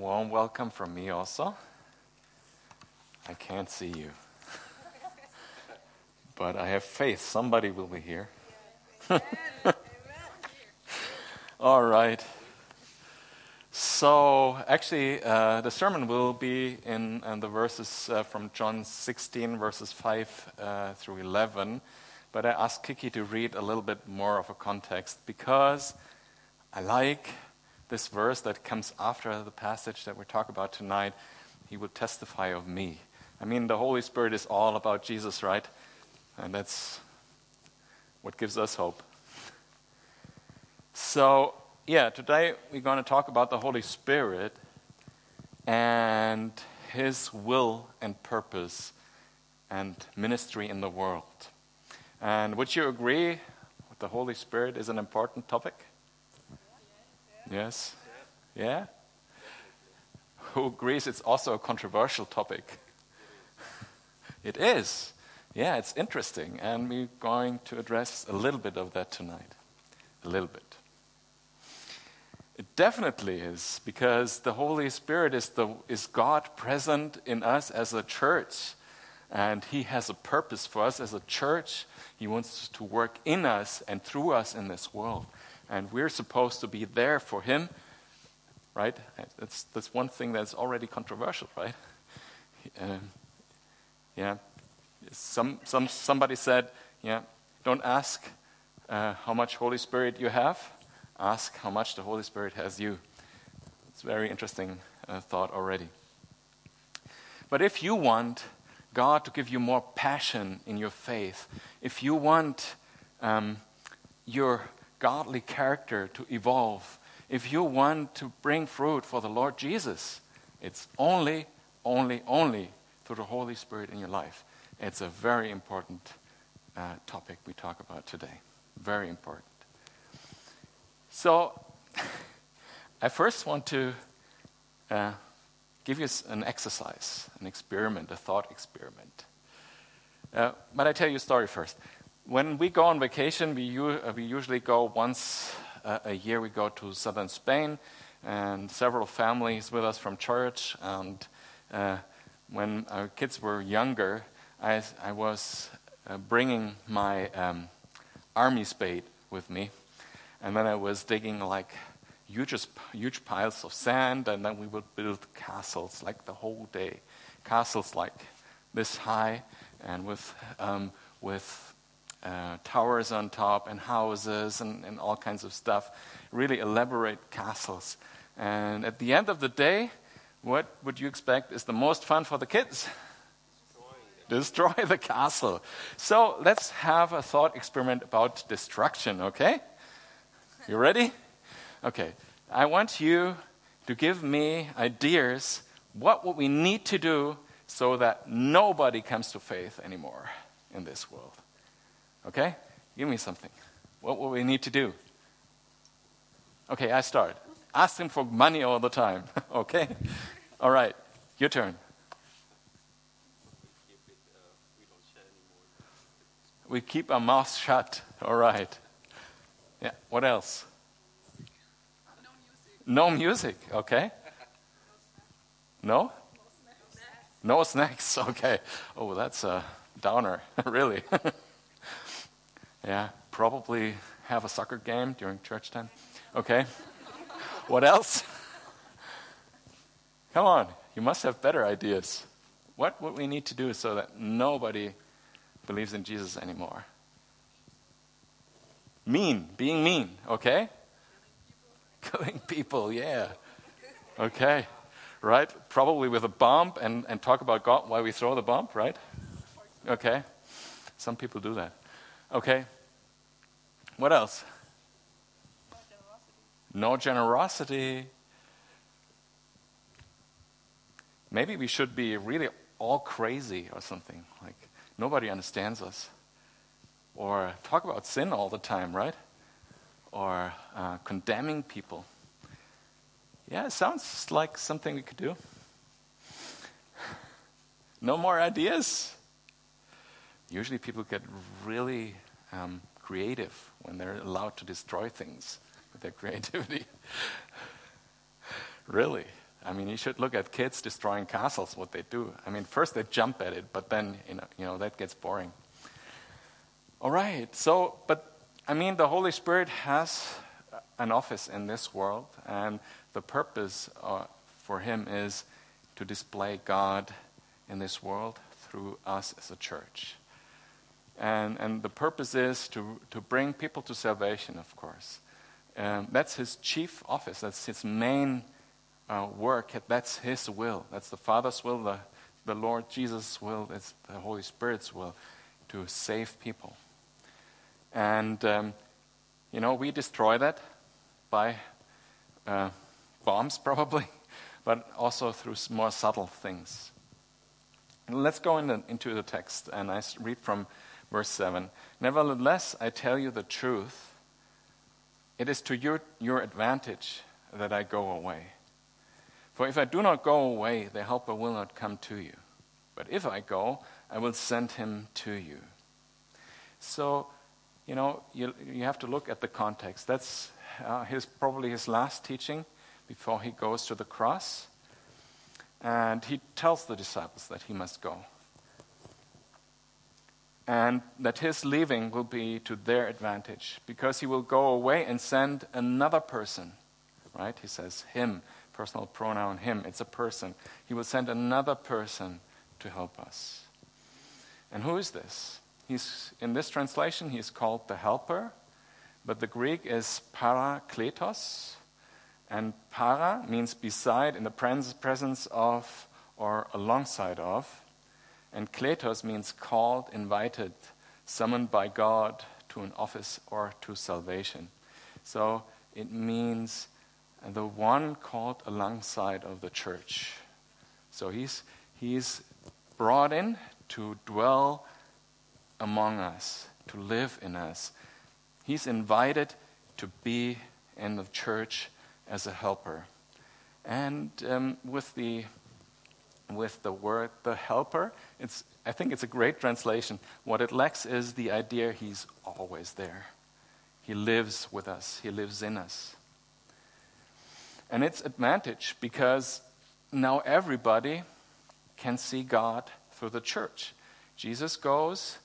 warm 0.00 0.30
welcome 0.30 0.70
from 0.70 0.94
me 0.94 1.10
also. 1.10 1.54
I 3.28 3.34
can't 3.34 3.68
see 3.68 3.88
you. 3.88 4.08
but 6.36 6.56
I 6.56 6.68
have 6.68 6.82
faith 6.82 7.20
somebody 7.20 7.70
will 7.70 7.86
be 7.86 8.00
here. 8.00 8.30
All 11.60 11.82
right. 11.82 12.24
So, 13.72 14.56
actually, 14.66 15.22
uh, 15.22 15.60
the 15.60 15.70
sermon 15.70 16.06
will 16.06 16.32
be 16.32 16.78
in, 16.86 17.22
in 17.22 17.40
the 17.40 17.48
verses 17.48 18.08
uh, 18.08 18.22
from 18.22 18.50
John 18.54 18.84
16, 18.84 19.58
verses 19.58 19.92
5 19.92 20.52
uh, 20.58 20.92
through 20.94 21.18
11. 21.18 21.82
But 22.32 22.46
I 22.46 22.52
asked 22.52 22.84
Kiki 22.84 23.10
to 23.10 23.22
read 23.22 23.54
a 23.54 23.60
little 23.60 23.82
bit 23.82 24.08
more 24.08 24.38
of 24.38 24.48
a 24.48 24.54
context 24.54 25.18
because 25.26 25.92
I 26.72 26.80
like 26.80 27.28
this 27.90 28.08
verse 28.08 28.40
that 28.40 28.64
comes 28.64 28.94
after 28.98 29.42
the 29.42 29.50
passage 29.50 30.04
that 30.04 30.16
we 30.16 30.24
talk 30.24 30.48
about 30.48 30.72
tonight. 30.72 31.12
He 31.68 31.76
will 31.76 31.88
testify 31.88 32.48
of 32.48 32.66
me. 32.66 32.98
I 33.40 33.44
mean, 33.44 33.66
the 33.66 33.76
Holy 33.76 34.00
Spirit 34.00 34.32
is 34.32 34.46
all 34.46 34.76
about 34.76 35.02
Jesus, 35.02 35.42
right? 35.42 35.66
And 36.38 36.54
that's 36.54 37.00
what 38.22 38.36
gives 38.36 38.56
us 38.56 38.76
hope. 38.76 39.02
So, 40.94 41.54
yeah, 41.86 42.10
today 42.10 42.54
we're 42.72 42.80
going 42.80 43.02
to 43.02 43.08
talk 43.08 43.28
about 43.28 43.50
the 43.50 43.58
Holy 43.58 43.82
Spirit 43.82 44.56
and 45.66 46.52
his 46.92 47.32
will 47.32 47.88
and 48.00 48.20
purpose 48.22 48.92
and 49.70 49.94
ministry 50.16 50.68
in 50.68 50.80
the 50.80 50.90
world. 50.90 51.24
And 52.20 52.54
would 52.56 52.74
you 52.74 52.88
agree 52.88 53.40
the 54.00 54.08
Holy 54.08 54.34
Spirit 54.34 54.76
is 54.76 54.88
an 54.88 54.98
important 54.98 55.46
topic? 55.46 55.74
Yes? 57.50 57.94
Yeah? 58.54 58.86
Oh, 60.40 60.52
Who 60.52 60.66
agrees 60.66 61.06
it's 61.06 61.20
also 61.20 61.54
a 61.54 61.58
controversial 61.58 62.24
topic? 62.24 62.78
It 64.42 64.56
is. 64.56 65.12
Yeah, 65.54 65.76
it's 65.76 65.94
interesting. 65.96 66.60
And 66.62 66.88
we're 66.88 67.08
going 67.18 67.60
to 67.66 67.78
address 67.78 68.24
a 68.28 68.32
little 68.32 68.60
bit 68.60 68.76
of 68.76 68.92
that 68.92 69.10
tonight. 69.10 69.54
A 70.24 70.28
little 70.28 70.48
bit. 70.48 70.76
It 72.56 72.76
definitely 72.76 73.40
is, 73.40 73.80
because 73.84 74.40
the 74.40 74.52
Holy 74.52 74.90
Spirit 74.90 75.34
is, 75.34 75.48
the, 75.50 75.74
is 75.88 76.06
God 76.06 76.56
present 76.56 77.18
in 77.26 77.42
us 77.42 77.70
as 77.70 77.92
a 77.92 78.02
church. 78.02 78.74
And 79.30 79.64
He 79.64 79.82
has 79.84 80.08
a 80.08 80.14
purpose 80.14 80.66
for 80.66 80.84
us 80.84 81.00
as 81.00 81.14
a 81.14 81.20
church. 81.20 81.86
He 82.16 82.26
wants 82.26 82.68
to 82.68 82.84
work 82.84 83.18
in 83.24 83.44
us 83.44 83.82
and 83.88 84.02
through 84.02 84.32
us 84.32 84.54
in 84.54 84.68
this 84.68 84.94
world 84.94 85.26
and 85.70 85.90
we're 85.92 86.08
supposed 86.08 86.60
to 86.60 86.66
be 86.66 86.84
there 86.84 87.20
for 87.20 87.42
him, 87.42 87.70
right? 88.74 88.96
That's, 89.38 89.62
that's 89.62 89.94
one 89.94 90.08
thing 90.08 90.32
that's 90.32 90.52
already 90.52 90.86
controversial, 90.86 91.48
right? 91.56 91.74
Um, 92.78 93.10
yeah. 94.16 94.36
Some, 95.12 95.60
some, 95.64 95.88
somebody 95.88 96.36
said, 96.36 96.68
yeah, 97.00 97.22
don't 97.64 97.80
ask 97.82 98.28
uh, 98.90 99.14
how 99.14 99.32
much 99.32 99.56
Holy 99.56 99.78
Spirit 99.78 100.20
you 100.20 100.28
have, 100.28 100.72
ask 101.18 101.56
how 101.56 101.70
much 101.70 101.94
the 101.94 102.02
Holy 102.02 102.22
Spirit 102.22 102.52
has 102.52 102.78
you. 102.78 102.98
It's 103.88 104.02
a 104.02 104.06
very 104.06 104.28
interesting 104.28 104.76
uh, 105.08 105.20
thought 105.20 105.52
already. 105.54 105.88
But 107.48 107.62
if 107.62 107.82
you 107.82 107.94
want 107.94 108.44
God 108.92 109.24
to 109.24 109.30
give 109.30 109.48
you 109.48 109.58
more 109.58 109.82
passion 109.94 110.60
in 110.66 110.76
your 110.76 110.90
faith, 110.90 111.48
if 111.80 112.02
you 112.02 112.14
want 112.14 112.74
um, 113.22 113.56
your 114.26 114.68
godly 115.00 115.40
character 115.40 116.08
to 116.14 116.24
evolve, 116.30 116.98
if 117.28 117.52
you 117.52 117.62
want 117.64 118.14
to 118.16 118.32
bring 118.42 118.66
fruit 118.66 119.04
for 119.04 119.20
the 119.20 119.28
Lord 119.28 119.58
Jesus, 119.58 120.20
it's 120.62 120.86
only, 120.98 121.46
only, 121.84 122.22
only 122.26 122.70
through 123.04 123.16
the 123.16 123.24
Holy 123.24 123.54
Spirit 123.54 123.90
in 123.90 123.98
your 123.98 124.08
life. 124.08 124.44
It's 124.78 125.00
a 125.00 125.08
very 125.08 125.50
important 125.50 126.14
uh, 126.76 126.94
topic 127.06 127.38
we 127.46 127.54
talk 127.54 127.80
about 127.80 128.06
today. 128.06 128.40
Very 128.80 129.08
important. 129.08 129.44
So, 131.10 131.60
I 133.02 133.08
first 133.08 133.46
want 133.46 133.66
to 133.66 133.92
uh, 134.90 135.12
give 135.84 135.98
you 135.98 136.06
an 136.28 136.44
exercise, 136.44 137.28
an 137.40 137.46
experiment, 137.46 138.10
a 138.10 138.16
thought 138.16 138.50
experiment. 138.50 139.24
Uh, 140.34 140.52
but 140.74 140.86
I 140.86 140.92
tell 140.92 141.08
you 141.08 141.16
a 141.16 141.20
story 141.20 141.46
first 141.46 141.76
when 142.26 142.58
we 142.58 142.68
go 142.68 142.84
on 142.84 143.00
vacation, 143.00 143.54
we, 143.54 143.78
uh, 143.78 144.12
we 144.12 144.24
usually 144.24 144.60
go 144.60 144.92
once 144.94 145.54
uh, 145.84 145.98
a 146.04 146.12
year. 146.12 146.40
We 146.40 146.48
go 146.48 146.68
to 146.68 146.92
southern 146.92 147.28
Spain, 147.28 147.78
and 148.24 148.70
several 148.70 149.06
families 149.06 149.72
with 149.72 149.84
us 149.84 149.98
from 149.98 150.16
church. 150.16 150.76
And 150.82 151.26
uh, 151.72 151.98
when 152.50 152.86
our 152.90 153.08
kids 153.08 153.40
were 153.40 153.60
younger, 153.60 154.24
I, 154.62 154.82
I 155.02 155.12
was 155.12 155.70
uh, 156.06 156.18
bringing 156.18 156.76
my 156.86 157.28
um, 157.30 157.68
army 158.36 158.64
spade 158.64 159.04
with 159.30 159.48
me, 159.48 159.70
and 160.42 160.56
then 160.56 160.66
I 160.66 160.74
was 160.74 161.04
digging 161.04 161.40
like 161.40 161.72
huge, 162.28 162.54
huge 162.92 163.24
piles 163.24 163.64
of 163.64 163.72
sand, 163.72 164.28
and 164.28 164.44
then 164.44 164.58
we 164.58 164.66
would 164.66 164.84
build 164.96 165.26
castles 165.34 166.02
like 166.02 166.26
the 166.26 166.34
whole 166.34 166.68
day, 166.72 167.00
castles 167.44 167.94
like 167.94 168.26
this 168.74 168.96
high, 168.96 169.42
and 169.84 170.04
with 170.04 170.34
um, 170.58 170.92
with 171.20 171.69
uh, 172.22 172.58
towers 172.64 173.12
on 173.12 173.30
top 173.30 173.68
and 173.68 173.80
houses 173.80 174.60
and, 174.60 174.84
and 174.84 174.98
all 174.98 175.16
kinds 175.16 175.44
of 175.44 175.52
stuff, 175.52 175.90
really 176.32 176.58
elaborate 176.58 177.30
castles. 177.30 177.96
And 178.36 178.84
at 178.84 178.98
the 178.98 179.12
end 179.12 179.28
of 179.28 179.40
the 179.40 179.48
day, 179.48 179.90
what 180.42 180.66
would 180.84 181.00
you 181.00 181.08
expect 181.08 181.52
is 181.52 181.64
the 181.64 181.72
most 181.72 182.04
fun 182.04 182.24
for 182.24 182.38
the 182.38 182.46
kids? 182.46 182.88
Destroy 184.28 184.72
the 184.86 184.96
castle. 184.96 185.62
So 185.96 186.36
let's 186.40 186.70
have 186.70 187.12
a 187.12 187.22
thought 187.22 187.56
experiment 187.56 188.02
about 188.04 188.48
destruction, 188.48 189.20
okay? 189.20 189.60
You 190.68 190.76
ready? 190.76 191.12
Okay. 191.82 192.12
I 192.50 192.66
want 192.66 193.00
you 193.00 193.36
to 193.86 193.94
give 193.94 194.22
me 194.22 194.68
ideas 194.78 195.62
what 195.94 196.24
would 196.24 196.36
we 196.36 196.48
need 196.48 196.84
to 196.86 196.98
do 196.98 197.36
so 197.66 197.96
that 197.96 198.28
nobody 198.28 199.00
comes 199.00 199.32
to 199.32 199.40
faith 199.40 199.80
anymore 199.84 200.30
in 200.74 200.84
this 200.84 201.10
world. 201.10 201.32
Okay? 202.26 202.54
Give 202.96 203.08
me 203.08 203.16
something. 203.16 203.50
What 204.00 204.18
will 204.18 204.30
we 204.30 204.44
need 204.44 204.62
to 204.62 204.70
do? 204.70 204.92
Okay, 206.70 206.90
I 206.90 207.00
start. 207.00 207.36
Ask 207.74 207.98
him 207.98 208.08
for 208.08 208.24
money 208.24 208.62
all 208.62 208.78
the 208.78 208.88
time. 208.88 209.24
okay? 209.54 209.88
All 210.60 210.70
right, 210.70 210.94
your 211.38 211.48
turn. 211.48 211.76
We 216.68 216.80
keep 216.80 217.10
our 217.10 217.20
mouths 217.20 217.56
shut. 217.56 218.02
All 218.22 218.36
right. 218.36 218.78
Yeah, 219.82 219.90
what 220.08 220.24
else? 220.24 220.64
No 222.86 223.10
music. 223.10 223.10
No 223.10 223.10
music, 223.10 223.56
okay. 223.72 224.10
No? 225.82 226.12
No 227.42 227.62
snacks, 227.62 228.18
okay. 228.28 228.58
Oh, 228.96 229.14
that's 229.14 229.44
a 229.44 229.64
downer, 230.00 230.42
really. 230.66 231.02
Yeah, 232.84 233.10
probably 233.30 233.94
have 234.24 234.44
a 234.44 234.48
soccer 234.48 234.78
game 234.78 235.14
during 235.18 235.40
church 235.42 235.70
time. 235.70 235.90
Okay. 236.34 236.64
what 237.68 237.84
else? 237.84 238.22
Come 240.34 240.46
on, 240.46 240.68
you 240.94 241.02
must 241.02 241.22
have 241.24 241.42
better 241.42 241.64
ideas. 241.64 242.26
What 242.76 243.00
what 243.02 243.16
we 243.16 243.26
need 243.26 243.44
to 243.46 243.54
do 243.54 243.74
so 243.74 243.96
that 243.96 244.18
nobody 244.18 244.94
believes 245.66 245.92
in 245.92 246.04
Jesus 246.04 246.36
anymore? 246.36 246.84
Mean, 249.06 249.48
being 249.56 249.82
mean, 249.82 250.10
okay? 250.28 250.68
Killing 252.02 252.40
people, 252.46 252.92
yeah. 252.92 253.28
Okay. 254.18 254.66
Right? 255.22 255.50
Probably 255.68 256.08
with 256.08 256.24
a 256.24 256.28
bomb 256.28 256.74
and, 256.80 257.04
and 257.08 257.20
talk 257.20 257.40
about 257.40 257.64
God 257.64 257.88
while 257.88 258.02
we 258.02 258.12
throw 258.12 258.34
the 258.34 258.42
bomb, 258.42 258.68
right? 258.74 258.96
Okay. 259.88 260.22
Some 260.96 261.16
people 261.16 261.40
do 261.40 261.54
that. 261.54 261.72
Okay. 262.32 262.64
What 263.96 264.12
else? 264.12 264.44
No 265.72 265.78
generosity. 265.88 266.74
No 266.74 266.96
generosity. 266.96 268.06
Maybe 271.32 271.56
we 271.56 271.66
should 271.66 271.96
be 271.96 272.16
really 272.16 272.48
all 272.78 273.00
crazy 273.00 273.68
or 273.72 273.80
something. 273.80 274.24
Like 274.42 274.68
nobody 274.96 275.28
understands 275.28 275.82
us. 275.82 276.08
Or 277.16 277.52
talk 277.64 277.84
about 277.84 278.06
sin 278.06 278.32
all 278.32 278.48
the 278.48 278.58
time, 278.58 278.94
right? 278.94 279.14
Or 280.12 280.52
uh, 280.76 280.98
condemning 280.98 281.64
people. 281.64 282.04
Yeah, 283.50 283.66
it 283.66 283.72
sounds 283.72 284.30
like 284.30 284.56
something 284.56 284.94
we 284.94 285.02
could 285.02 285.16
do. 285.16 285.36
No 288.02 288.16
more 288.16 288.40
ideas? 288.40 289.14
Usually 290.50 290.78
people 290.78 291.04
get 291.04 291.22
really 291.64 292.14
um, 292.52 292.80
creative 293.02 293.70
when 293.82 293.98
they're 293.98 294.18
allowed 294.18 294.56
to 294.56 294.64
destroy 294.64 295.08
things 295.08 295.58
with 295.92 296.02
their 296.02 296.10
creativity. 296.20 296.84
really, 298.86 299.24
I 299.64 299.72
mean, 299.72 299.88
you 299.88 299.96
should 299.96 300.18
look 300.18 300.34
at 300.34 300.52
kids 300.52 300.82
destroying 300.82 301.26
castles, 301.26 301.76
what 301.76 301.92
they 301.92 302.02
do. 302.10 302.32
I 302.46 302.50
mean, 302.50 302.64
first 302.64 302.94
they 302.94 303.04
jump 303.10 303.40
at 303.40 303.52
it, 303.52 303.66
but 303.72 303.90
then, 303.90 304.16
you 304.28 304.34
know, 304.34 304.44
you 304.58 304.64
know 304.64 304.78
that 304.78 304.96
gets 304.96 305.14
boring. 305.14 305.52
All 307.00 307.10
right, 307.10 307.54
so, 307.54 307.96
but 308.06 308.38
I 308.66 308.74
mean, 308.74 308.96
the 308.96 309.08
Holy 309.08 309.32
Spirit 309.32 309.68
has 309.68 310.34
an 310.98 311.12
office 311.12 311.48
in 311.48 311.66
this 311.66 311.94
world, 311.94 312.26
and 312.46 312.78
the 313.12 313.22
purpose 313.22 313.88
uh, 314.02 314.24
for 314.58 314.80
him 314.80 315.06
is 315.08 315.44
to 315.96 316.04
display 316.04 316.60
God 316.64 317.12
in 317.68 317.78
this 317.78 318.02
world 318.02 318.38
through 318.68 318.98
us 319.06 319.34
as 319.38 319.50
a 319.50 319.56
church. 319.56 320.16
And, 321.20 321.60
and 321.60 321.82
the 321.82 321.88
purpose 321.88 322.34
is 322.34 322.66
to, 322.68 323.00
to 323.10 323.20
bring 323.20 323.52
people 323.52 323.82
to 323.82 323.94
salvation, 323.94 324.58
of 324.58 324.74
course. 324.74 325.20
Um, 325.76 326.08
that's 326.10 326.34
his 326.34 326.56
chief 326.56 327.04
office, 327.06 327.40
that's 327.40 327.66
his 327.66 327.84
main 327.84 328.42
uh, 329.10 329.26
work. 329.36 329.72
That's 329.88 330.18
his 330.18 330.48
will. 330.48 330.86
That's 330.90 331.10
the 331.10 331.16
Father's 331.16 331.64
will, 331.64 331.82
the, 331.82 331.98
the 332.46 332.54
Lord 332.54 332.88
Jesus' 332.88 333.42
will, 333.42 333.68
it's 333.74 333.92
the 334.08 334.20
Holy 334.20 334.42
Spirit's 334.42 334.94
will 334.94 335.14
to 335.68 335.86
save 335.86 336.38
people. 336.40 336.76
And, 337.92 338.42
um, 338.44 338.72
you 339.50 339.60
know, 339.60 339.74
we 339.74 339.90
destroy 339.90 340.38
that 340.38 340.60
by 341.28 341.56
uh, 342.46 342.70
bombs, 343.24 343.58
probably, 343.64 344.06
but 344.64 344.88
also 344.96 345.32
through 345.32 345.56
more 345.70 345.90
subtle 345.90 346.28
things. 346.28 346.92
Let's 348.08 348.38
go 348.38 348.58
in 348.58 348.68
the, 348.68 348.82
into 348.88 349.14
the 349.14 349.22
text, 349.22 349.68
and 349.72 349.90
I 349.90 350.02
read 350.20 350.38
from 350.38 350.66
verse 351.10 351.28
7. 351.28 351.70
Nevertheless, 352.00 352.76
I 352.80 352.90
tell 352.90 353.18
you 353.18 353.30
the 353.30 353.42
truth. 353.42 354.14
It 355.38 355.48
is 355.48 355.60
to 355.62 355.76
your, 355.76 356.02
your 356.18 356.40
advantage 356.40 357.22
that 357.52 357.72
I 357.72 357.82
go 357.82 358.10
away. 358.10 358.46
For 359.54 359.66
if 359.66 359.76
I 359.76 359.84
do 359.84 360.02
not 360.02 360.22
go 360.22 360.40
away, 360.40 360.88
the 360.92 361.02
Helper 361.02 361.34
will 361.34 361.52
not 361.52 361.74
come 361.74 361.98
to 361.98 362.16
you. 362.16 362.34
But 362.94 363.06
if 363.10 363.26
I 363.26 363.40
go, 363.40 363.80
I 364.10 364.18
will 364.18 364.32
send 364.32 364.72
him 364.72 365.08
to 365.14 365.32
you. 365.32 365.58
So, 366.78 367.26
you 367.86 367.94
know, 367.94 368.22
you, 368.32 368.54
you 368.72 368.84
have 368.84 368.98
to 369.00 369.06
look 369.06 369.28
at 369.28 369.40
the 369.40 369.48
context. 369.48 370.06
That's 370.06 370.50
uh, 370.84 371.04
his, 371.04 371.26
probably 371.26 371.70
his 371.70 371.88
last 371.88 372.24
teaching 372.24 372.64
before 373.06 373.42
he 373.42 373.50
goes 373.50 373.86
to 373.86 373.94
the 373.94 374.04
cross. 374.04 374.66
And 375.82 376.24
he 376.24 376.40
tells 376.54 376.84
the 376.84 376.96
disciples 376.96 377.48
that 377.48 377.62
he 377.62 377.72
must 377.72 378.00
go. 378.00 378.18
And 380.70 381.02
that 381.18 381.40
his 381.40 381.64
leaving 381.64 382.12
will 382.12 382.22
be 382.22 382.60
to 382.60 382.76
their 382.76 383.08
advantage 383.08 383.80
because 383.86 384.20
he 384.20 384.26
will 384.26 384.42
go 384.42 384.68
away 384.68 385.04
and 385.04 385.20
send 385.20 385.66
another 385.74 386.20
person. 386.20 386.74
Right? 387.36 387.56
He 387.60 387.66
says, 387.66 388.04
him, 388.14 388.42
personal 388.72 389.06
pronoun 389.06 389.58
him. 389.58 389.82
It's 389.84 390.00
a 390.00 390.04
person. 390.04 390.54
He 390.86 390.94
will 390.94 391.02
send 391.02 391.28
another 391.28 391.74
person 391.74 392.38
to 392.78 392.88
help 392.88 393.18
us. 393.18 393.64
And 394.70 394.84
who 394.84 394.96
is 394.96 395.10
this? 395.10 395.58
He's, 395.88 396.32
in 396.40 396.52
this 396.52 396.70
translation, 396.70 397.30
he's 397.30 397.50
called 397.50 397.88
the 397.88 397.96
helper, 397.96 398.52
but 399.26 399.40
the 399.40 399.48
Greek 399.48 399.80
is 399.86 400.20
parakletos, 400.32 401.74
and 402.48 402.74
para 402.92 403.44
means 403.48 403.74
beside, 403.74 404.36
in 404.36 404.44
the 404.44 404.52
presence 404.52 405.48
of, 405.50 406.06
or 406.36 406.68
alongside 406.72 407.40
of. 407.40 407.82
And 408.52 408.72
kletos 408.72 409.22
means 409.22 409.52
called, 409.52 410.06
invited, 410.12 410.72
summoned 411.24 411.70
by 411.70 411.88
God 411.88 412.44
to 412.70 412.80
an 412.80 412.92
office 412.96 413.40
or 413.46 413.72
to 413.82 413.94
salvation. 413.94 414.68
So 415.22 415.62
it 415.94 416.10
means 416.10 416.88
the 417.46 417.66
one 417.66 418.16
called 418.16 418.62
alongside 418.66 419.44
of 419.44 419.60
the 419.60 419.70
church. 419.70 420.34
So 421.10 421.30
he's, 421.30 421.62
he's 421.94 422.42
brought 422.96 423.32
in 423.32 423.56
to 423.90 424.16
dwell 424.26 424.86
among 425.78 426.18
us, 426.18 426.68
to 426.88 426.98
live 426.98 427.38
in 427.42 427.56
us. 427.56 427.92
He's 428.64 428.86
invited 428.86 429.54
to 429.96 430.08
be 430.22 430.58
in 430.96 431.16
the 431.16 431.24
church 431.32 431.88
as 432.28 432.46
a 432.46 432.52
helper. 432.52 433.04
And 433.84 434.30
um, 434.48 434.76
with 434.84 435.14
the 435.14 435.44
with 436.56 436.82
the 436.82 436.92
word 436.92 437.30
the 437.42 437.54
helper, 437.54 438.12
it's 438.38 438.64
I 438.84 438.92
think 438.92 439.12
it's 439.12 439.22
a 439.22 439.28
great 439.28 439.60
translation. 439.60 440.18
What 440.44 440.60
it 440.60 440.72
lacks 440.72 441.04
is 441.04 441.34
the 441.34 441.50
idea 441.50 441.92
he's 441.92 442.26
always 442.44 442.94
there. 442.94 443.26
He 444.02 444.14
lives 444.14 444.68
with 444.72 444.88
us. 444.88 445.20
He 445.22 445.30
lives 445.30 445.62
in 445.62 445.76
us. 445.76 446.16
And 447.90 448.02
it's 448.02 448.20
advantage 448.22 448.96
because 449.00 449.60
now 450.12 450.38
everybody 450.40 451.22
can 451.96 452.16
see 452.16 452.42
God 452.42 452.90
through 453.12 453.30
the 453.30 453.40
church. 453.40 453.92
Jesus 454.36 454.76
goes 454.76 455.38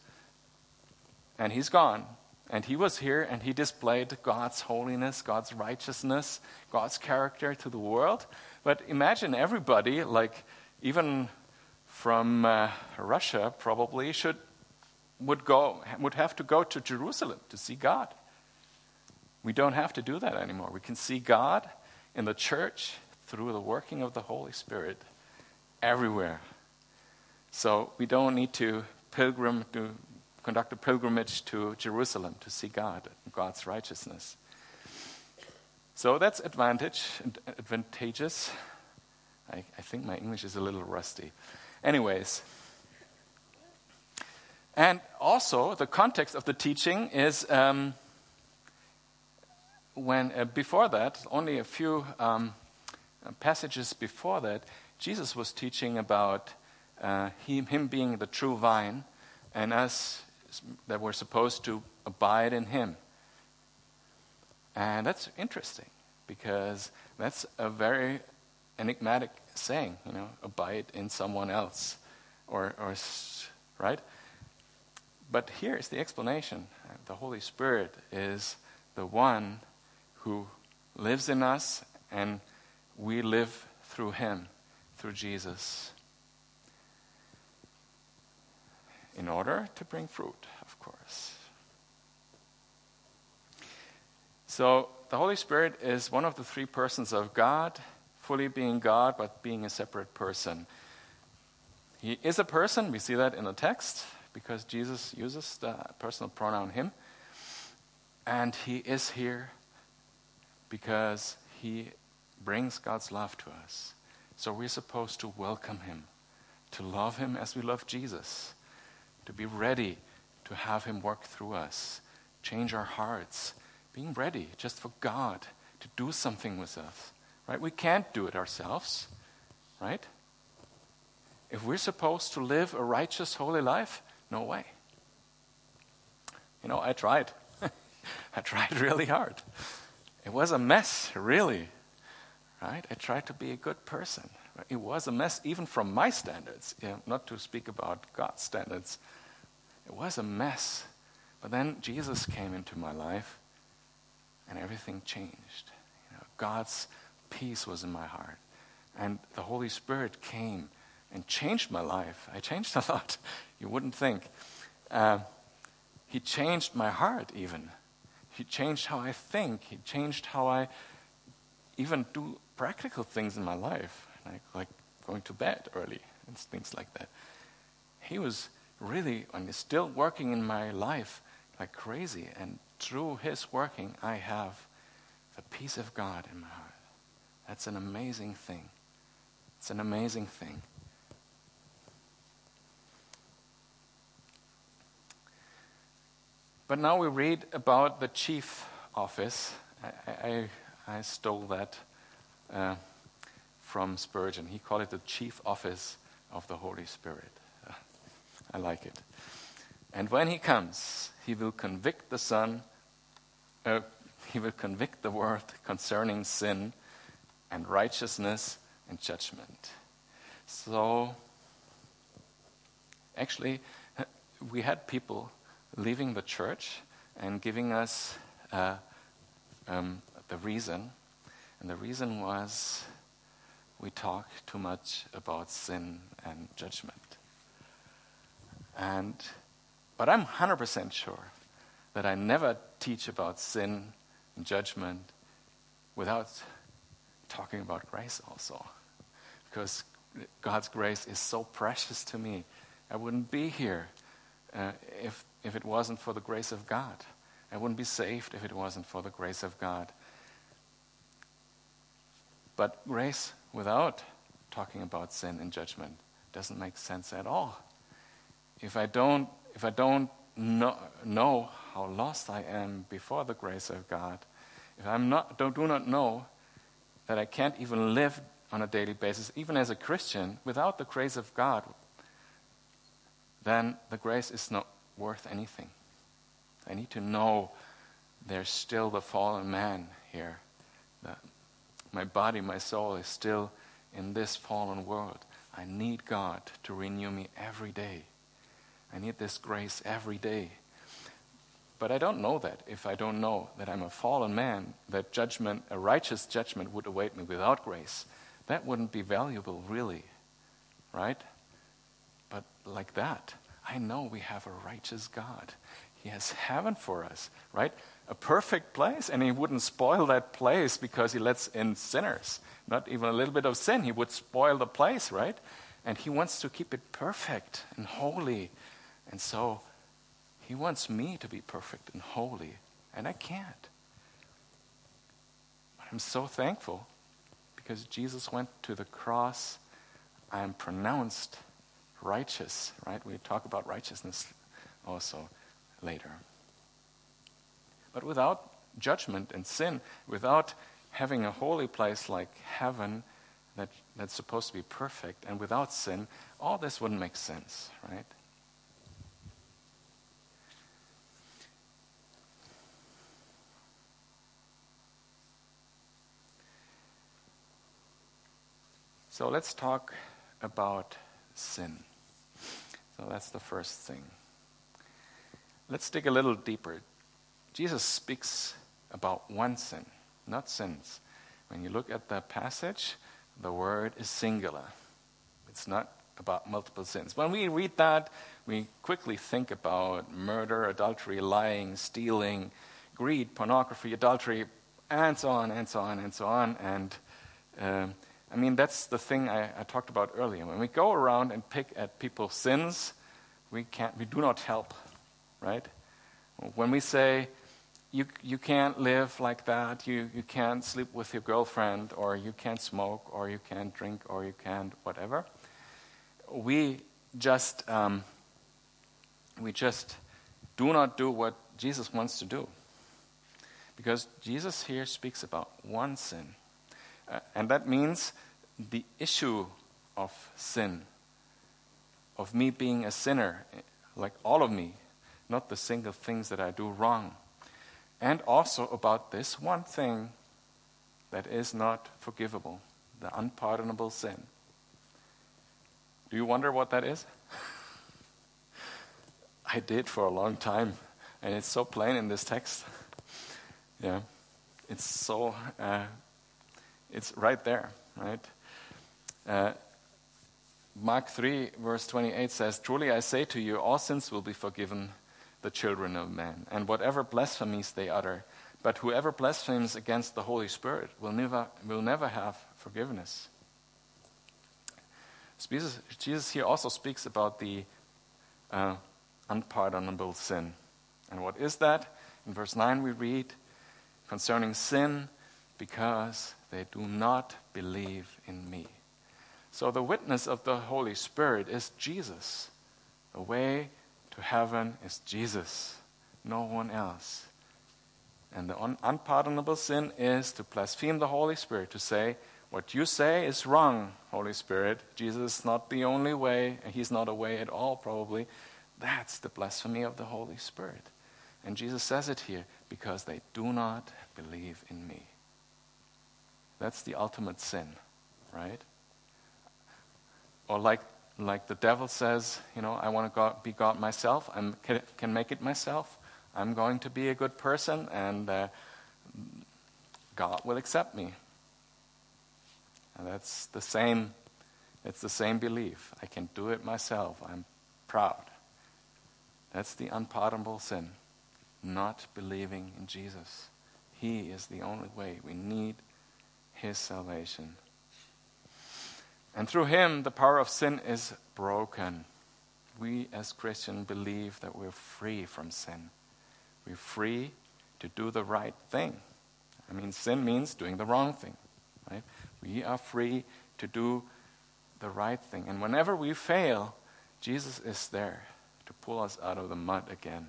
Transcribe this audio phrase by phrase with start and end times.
[1.37, 2.05] and he's gone.
[2.49, 6.39] And he was here and he displayed God's holiness, God's righteousness,
[6.71, 8.27] God's character to the world.
[8.63, 10.43] But imagine everybody, like
[10.81, 11.29] even
[11.85, 14.37] from uh, Russia, probably should
[15.19, 18.13] would go would have to go to Jerusalem to see God.
[19.43, 20.69] We don't have to do that anymore.
[20.73, 21.69] We can see God
[22.15, 22.95] in the church
[23.27, 24.97] through the working of the Holy Spirit
[25.81, 26.41] everywhere.
[27.51, 29.95] So we don't need to pilgrim to
[30.43, 34.37] conduct a pilgrimage to Jerusalem to see God God's righteousness.
[35.95, 37.03] So that's advantage,
[37.47, 38.51] advantageous.
[39.51, 41.31] I, I think my English is a little rusty.
[41.83, 42.41] Anyways,
[44.75, 47.93] and also the context of the teaching is um,
[49.93, 52.53] when uh, before that, only a few um,
[53.39, 54.63] passages before that,
[54.99, 56.53] Jesus was teaching about
[57.01, 59.03] uh, him, him being the true vine
[59.53, 60.23] and us
[60.87, 62.97] that we're supposed to abide in Him.
[64.75, 65.89] And that's interesting
[66.27, 68.19] because that's a very
[68.77, 71.97] enigmatic saying, you know, abide in someone else.
[72.47, 72.95] Or, or
[73.77, 73.99] right?
[75.31, 76.67] But here's the explanation
[77.05, 78.55] the Holy Spirit is
[78.95, 79.59] the one
[80.19, 80.47] who
[80.95, 82.39] lives in us, and
[82.97, 84.47] we live through Him,
[84.97, 85.91] through Jesus.
[89.17, 91.35] in order to bring fruit, of course.
[94.47, 97.79] So, the Holy Spirit is one of the three persons of God,
[98.25, 100.67] fully being God, but being a separate person.
[102.01, 106.29] He is a person, we see that in the text, because Jesus uses the personal
[106.29, 106.91] pronoun him.
[108.27, 109.51] And he is here
[110.69, 111.91] because he
[112.43, 113.93] brings God's love to us.
[114.35, 116.05] So we're supposed to welcome him,
[116.71, 118.55] to love him as we love Jesus
[119.25, 119.97] to be ready
[120.45, 122.01] to have Him work through us,
[122.41, 123.53] change our hearts,
[123.93, 125.47] being ready just for God
[125.79, 127.11] to do something with us.
[127.47, 127.61] Right?
[127.61, 129.07] We can't do it ourselves,
[129.79, 130.05] right?
[131.51, 134.65] If we're supposed to live a righteous, holy life, no way.
[136.63, 137.31] You know, I tried.
[138.35, 139.35] I tried really hard.
[140.25, 141.69] It was a mess, really.
[142.61, 142.85] right?
[142.89, 144.29] I tried to be a good person.
[144.69, 148.41] It was a mess, even from my standards, you know, not to speak about God's
[148.41, 148.97] standards.
[149.85, 150.85] It was a mess.
[151.41, 153.37] But then Jesus came into my life
[154.49, 155.69] and everything changed.
[156.11, 156.87] You know, God's
[157.29, 158.37] peace was in my heart.
[158.97, 160.69] And the Holy Spirit came
[161.11, 162.29] and changed my life.
[162.33, 163.17] I changed a lot,
[163.59, 164.23] you wouldn't think.
[164.91, 165.19] Uh,
[166.07, 167.69] he changed my heart, even.
[168.29, 169.63] He changed how I think.
[169.63, 170.67] He changed how I
[171.77, 174.67] even do practical things in my life, like, like
[175.05, 177.09] going to bed early and things like that.
[177.99, 181.21] He was really, and is still working in my life
[181.59, 182.29] like crazy.
[182.39, 184.67] And through his working, I have
[185.35, 186.74] the peace of God in my heart.
[187.47, 188.69] That's an amazing thing.
[189.59, 190.61] It's an amazing thing.
[196.67, 199.53] But now we read about the chief office.
[199.83, 200.49] I, I,
[200.87, 201.77] I stole that
[202.51, 202.75] uh,
[203.61, 204.47] from Spurgeon.
[204.47, 205.97] He called it the chief office
[206.31, 207.31] of the Holy Spirit.
[208.53, 208.99] I like it.
[209.93, 212.63] And when he comes, he will convict the Son,
[213.65, 213.81] uh,
[214.33, 216.73] he will convict the world concerning sin
[217.55, 218.57] and righteousness
[218.89, 219.71] and judgment.
[220.45, 221.15] So,
[223.17, 223.61] actually,
[224.51, 225.31] we had people
[225.77, 226.81] leaving the church
[227.17, 228.17] and giving us
[228.51, 228.75] uh,
[229.69, 230.91] um, the reason.
[231.61, 232.83] And the reason was
[233.79, 237.17] we talk too much about sin and judgment.
[238.77, 239.15] And,
[239.97, 241.31] but I'm 100% sure
[241.93, 243.93] that I never teach about sin
[244.35, 245.13] and judgment
[245.95, 246.43] without
[247.35, 248.65] talking about grace also.
[249.49, 249.83] Because
[250.41, 252.45] God's grace is so precious to me.
[252.89, 253.87] I wouldn't be here
[254.53, 254.71] uh,
[255.03, 256.95] if, if it wasn't for the grace of God.
[257.51, 259.91] I wouldn't be saved if it wasn't for the grace of God.
[262.55, 264.01] But grace without
[264.49, 265.97] talking about sin and judgment
[266.31, 267.61] doesn't make sense at all.
[268.61, 273.69] If I don't, if I don't know, know how lost I am before the grace
[273.69, 274.19] of God,
[274.77, 276.25] if I not, do not know
[277.07, 278.19] that I can't even live
[278.51, 281.63] on a daily basis, even as a Christian, without the grace of God,
[283.43, 285.69] then the grace is not worth anything.
[286.67, 287.51] I need to know
[288.25, 290.39] there's still the fallen man here.
[291.03, 291.19] That
[291.91, 293.51] my body, my soul is still
[293.95, 295.19] in this fallen world.
[295.55, 298.03] I need God to renew me every day.
[298.93, 300.51] I need this grace every day.
[301.77, 305.11] But I don't know that if I don't know that I'm a fallen man, that
[305.11, 308.05] judgment, a righteous judgment, would await me without grace.
[308.47, 310.03] That wouldn't be valuable, really.
[310.93, 311.21] Right?
[312.29, 313.33] But like that,
[313.67, 315.53] I know we have a righteous God.
[316.01, 317.73] He has heaven for us, right?
[318.07, 322.39] A perfect place, and He wouldn't spoil that place because He lets in sinners.
[322.67, 325.37] Not even a little bit of sin, He would spoil the place, right?
[325.83, 328.51] And He wants to keep it perfect and holy.
[329.11, 329.61] And so
[330.47, 332.55] He wants me to be perfect and holy,
[332.93, 333.69] and I can't.
[335.77, 336.87] But I'm so thankful
[337.55, 339.57] because Jesus went to the cross.
[340.31, 341.39] I am pronounced
[342.01, 343.03] righteous, right?
[343.05, 344.31] We talk about righteousness
[344.85, 345.29] also
[345.81, 346.11] later.
[347.91, 350.53] But without judgment and sin, without
[350.91, 353.03] having a holy place like heaven
[353.55, 356.07] that, that's supposed to be perfect, and without sin,
[356.39, 358.05] all this wouldn't make sense, right?
[369.15, 369.93] So let's talk
[370.41, 370.97] about
[371.35, 371.79] sin.
[372.97, 374.03] So that's the first thing.
[375.69, 376.81] Let's dig a little deeper.
[377.53, 378.55] Jesus speaks
[378.91, 379.85] about one sin,
[380.27, 380.99] not sins.
[381.47, 382.95] When you look at the passage,
[383.41, 384.65] the word is singular.
[385.47, 387.15] It's not about multiple sins.
[387.15, 388.09] When we read that,
[388.45, 392.51] we quickly think about murder, adultery, lying, stealing,
[392.95, 394.43] greed, pornography, adultery,
[394.89, 396.57] and so on, and so on, and so on.
[396.59, 396.95] And
[397.61, 397.93] um,
[398.35, 400.45] I mean, that's the thing I, I, talked about earlier.
[400.45, 402.91] When we go around and pick at people's sins,
[403.49, 404.73] we, can't, we do not help,
[405.39, 405.65] right?
[406.55, 407.29] When we say,
[407.93, 412.33] you, you can't live like that, you, you can't sleep with your girlfriend, or you
[412.33, 415.23] can't smoke, or you can't drink, or you can't whatever,
[416.29, 416.81] we
[417.17, 418.03] just, um,
[419.39, 419.95] we just
[420.57, 422.49] do not do what Jesus wants to do.
[423.77, 426.35] Because Jesus here speaks about one sin.
[427.07, 428.11] Uh, and that means
[428.57, 429.45] the issue
[429.97, 430.83] of sin,
[432.17, 433.45] of me being a sinner,
[433.95, 434.73] like all of me,
[435.29, 437.15] not the single things that I do wrong.
[438.01, 440.09] And also about this one thing
[441.11, 442.61] that is not forgivable,
[442.99, 444.23] the unpardonable sin.
[446.09, 447.05] Do you wonder what that is?
[449.45, 450.73] I did for a long time,
[451.21, 452.65] and it's so plain in this text.
[453.81, 454.01] Yeah,
[454.69, 455.85] it's so, uh,
[456.91, 458.23] it's right there, right?
[459.27, 459.53] Uh,
[460.75, 464.89] Mark 3, verse 28 says, Truly I say to you, all sins will be forgiven
[465.41, 468.25] the children of men, and whatever blasphemies they utter.
[468.61, 473.29] But whoever blasphemes against the Holy Spirit will never, will never have forgiveness.
[475.49, 477.63] Jesus, Jesus here also speaks about the
[478.51, 478.75] uh,
[479.29, 480.53] unpardonable sin.
[481.11, 481.95] And what is that?
[482.25, 483.33] In verse 9, we read
[484.07, 485.09] concerning sin,
[485.57, 488.67] because they do not believe in me.
[489.55, 492.49] So the witness of the Holy Spirit is Jesus.
[493.13, 493.69] The way
[494.11, 495.77] to heaven is Jesus,
[496.25, 497.27] no one else.
[498.35, 502.17] And the un- unpardonable sin is to blaspheme the Holy Spirit, to say,
[502.49, 504.81] What you say is wrong, Holy Spirit.
[504.93, 508.27] Jesus is not the only way, and He's not a way at all, probably.
[508.77, 510.89] That's the blasphemy of the Holy Spirit.
[511.45, 515.03] And Jesus says it here because they do not believe in me.
[516.59, 517.69] That's the ultimate sin,
[518.33, 518.61] right?
[520.47, 520.81] Or like,
[521.17, 525.13] like the devil says, you know, I want to be God myself, I can, can
[525.13, 525.97] make it myself.
[526.35, 528.47] I'm going to be a good person, and uh,
[530.15, 531.13] God will accept me.
[532.97, 534.13] And that's the same.
[534.83, 535.93] It's the same belief.
[536.01, 537.21] I can do it myself.
[537.25, 537.45] I'm
[537.87, 538.23] proud.
[539.51, 540.91] That's the unpardonable sin,
[541.63, 543.47] not believing in Jesus.
[543.93, 545.19] He is the only way.
[545.23, 545.75] We need
[546.53, 547.55] His salvation.
[549.35, 552.05] And through Him, the power of sin is broken.
[552.79, 555.89] We as Christians believe that we're free from sin.
[556.65, 557.31] We're free
[557.79, 558.97] to do the right thing.
[559.69, 561.35] I mean, sin means doing the wrong thing,
[561.91, 562.03] right?
[562.41, 563.23] We are free
[563.57, 564.03] to do
[564.79, 565.45] the right thing.
[565.47, 566.75] And whenever we fail,
[567.19, 568.23] Jesus is there
[568.65, 570.27] to pull us out of the mud again.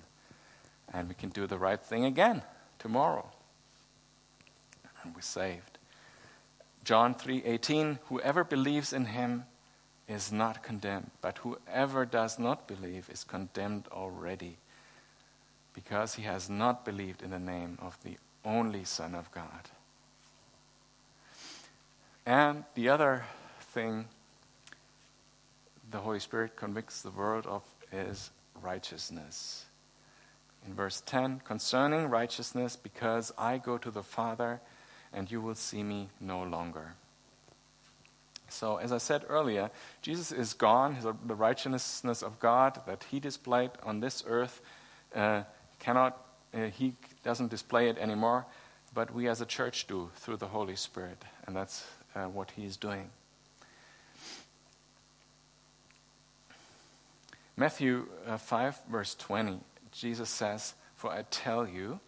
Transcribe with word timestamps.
And 0.93 1.09
we 1.09 1.15
can 1.15 1.29
do 1.29 1.47
the 1.47 1.57
right 1.57 1.79
thing 1.79 2.05
again 2.05 2.41
tomorrow. 2.79 3.29
And 5.03 5.13
we're 5.13 5.21
saved. 5.21 5.76
John 6.87 7.15
3:18 7.15 7.99
Whoever 8.05 8.45
believes 8.45 8.93
in 8.93 9.07
him 9.07 9.43
is 10.07 10.31
not 10.31 10.63
condemned, 10.63 11.11
but 11.19 11.39
whoever 11.39 12.05
does 12.05 12.39
not 12.39 12.65
believe 12.65 13.09
is 13.09 13.25
condemned 13.25 13.89
already 13.91 14.55
because 15.73 16.13
he 16.13 16.23
has 16.23 16.49
not 16.49 16.85
believed 16.85 17.21
in 17.21 17.31
the 17.31 17.39
name 17.39 17.77
of 17.81 18.01
the 18.03 18.17
only 18.45 18.85
Son 18.85 19.15
of 19.15 19.29
God. 19.33 19.69
And 22.25 22.63
the 22.73 22.87
other 22.87 23.25
thing 23.59 24.07
the 25.91 25.99
Holy 25.99 26.21
Spirit 26.21 26.55
convicts 26.55 27.01
the 27.01 27.11
world 27.11 27.45
of 27.47 27.63
is 27.91 28.31
righteousness. 28.61 29.65
In 30.65 30.73
verse 30.73 31.03
10, 31.05 31.41
concerning 31.41 32.07
righteousness, 32.07 32.77
because 32.77 33.33
I 33.37 33.57
go 33.57 33.77
to 33.77 33.91
the 33.91 34.03
Father 34.03 34.61
and 35.13 35.29
you 35.31 35.41
will 35.41 35.55
see 35.55 35.83
me 35.83 36.09
no 36.19 36.43
longer. 36.43 36.93
So, 38.49 38.77
as 38.77 38.91
I 38.91 38.97
said 38.97 39.25
earlier, 39.27 39.69
Jesus 40.01 40.31
is 40.31 40.53
gone. 40.53 40.97
The 41.25 41.35
righteousness 41.35 42.21
of 42.21 42.39
God 42.39 42.81
that 42.87 43.05
he 43.11 43.19
displayed 43.19 43.71
on 43.83 43.99
this 43.99 44.23
earth 44.25 44.61
uh, 45.13 45.43
cannot, 45.79 46.17
uh, 46.53 46.67
he 46.67 46.93
doesn't 47.23 47.49
display 47.49 47.89
it 47.89 47.97
anymore, 47.97 48.45
but 48.93 49.13
we 49.13 49.27
as 49.27 49.41
a 49.41 49.45
church 49.45 49.87
do 49.87 50.09
through 50.15 50.37
the 50.37 50.47
Holy 50.47 50.75
Spirit, 50.75 51.23
and 51.45 51.55
that's 51.55 51.85
uh, 52.15 52.25
what 52.25 52.51
he 52.51 52.65
is 52.65 52.77
doing. 52.77 53.09
Matthew 57.59 58.07
uh, 58.27 58.37
5, 58.37 58.79
verse 58.89 59.15
20, 59.15 59.59
Jesus 59.91 60.29
says, 60.29 60.75
For 60.95 61.11
I 61.11 61.23
tell 61.31 61.67
you, 61.67 61.99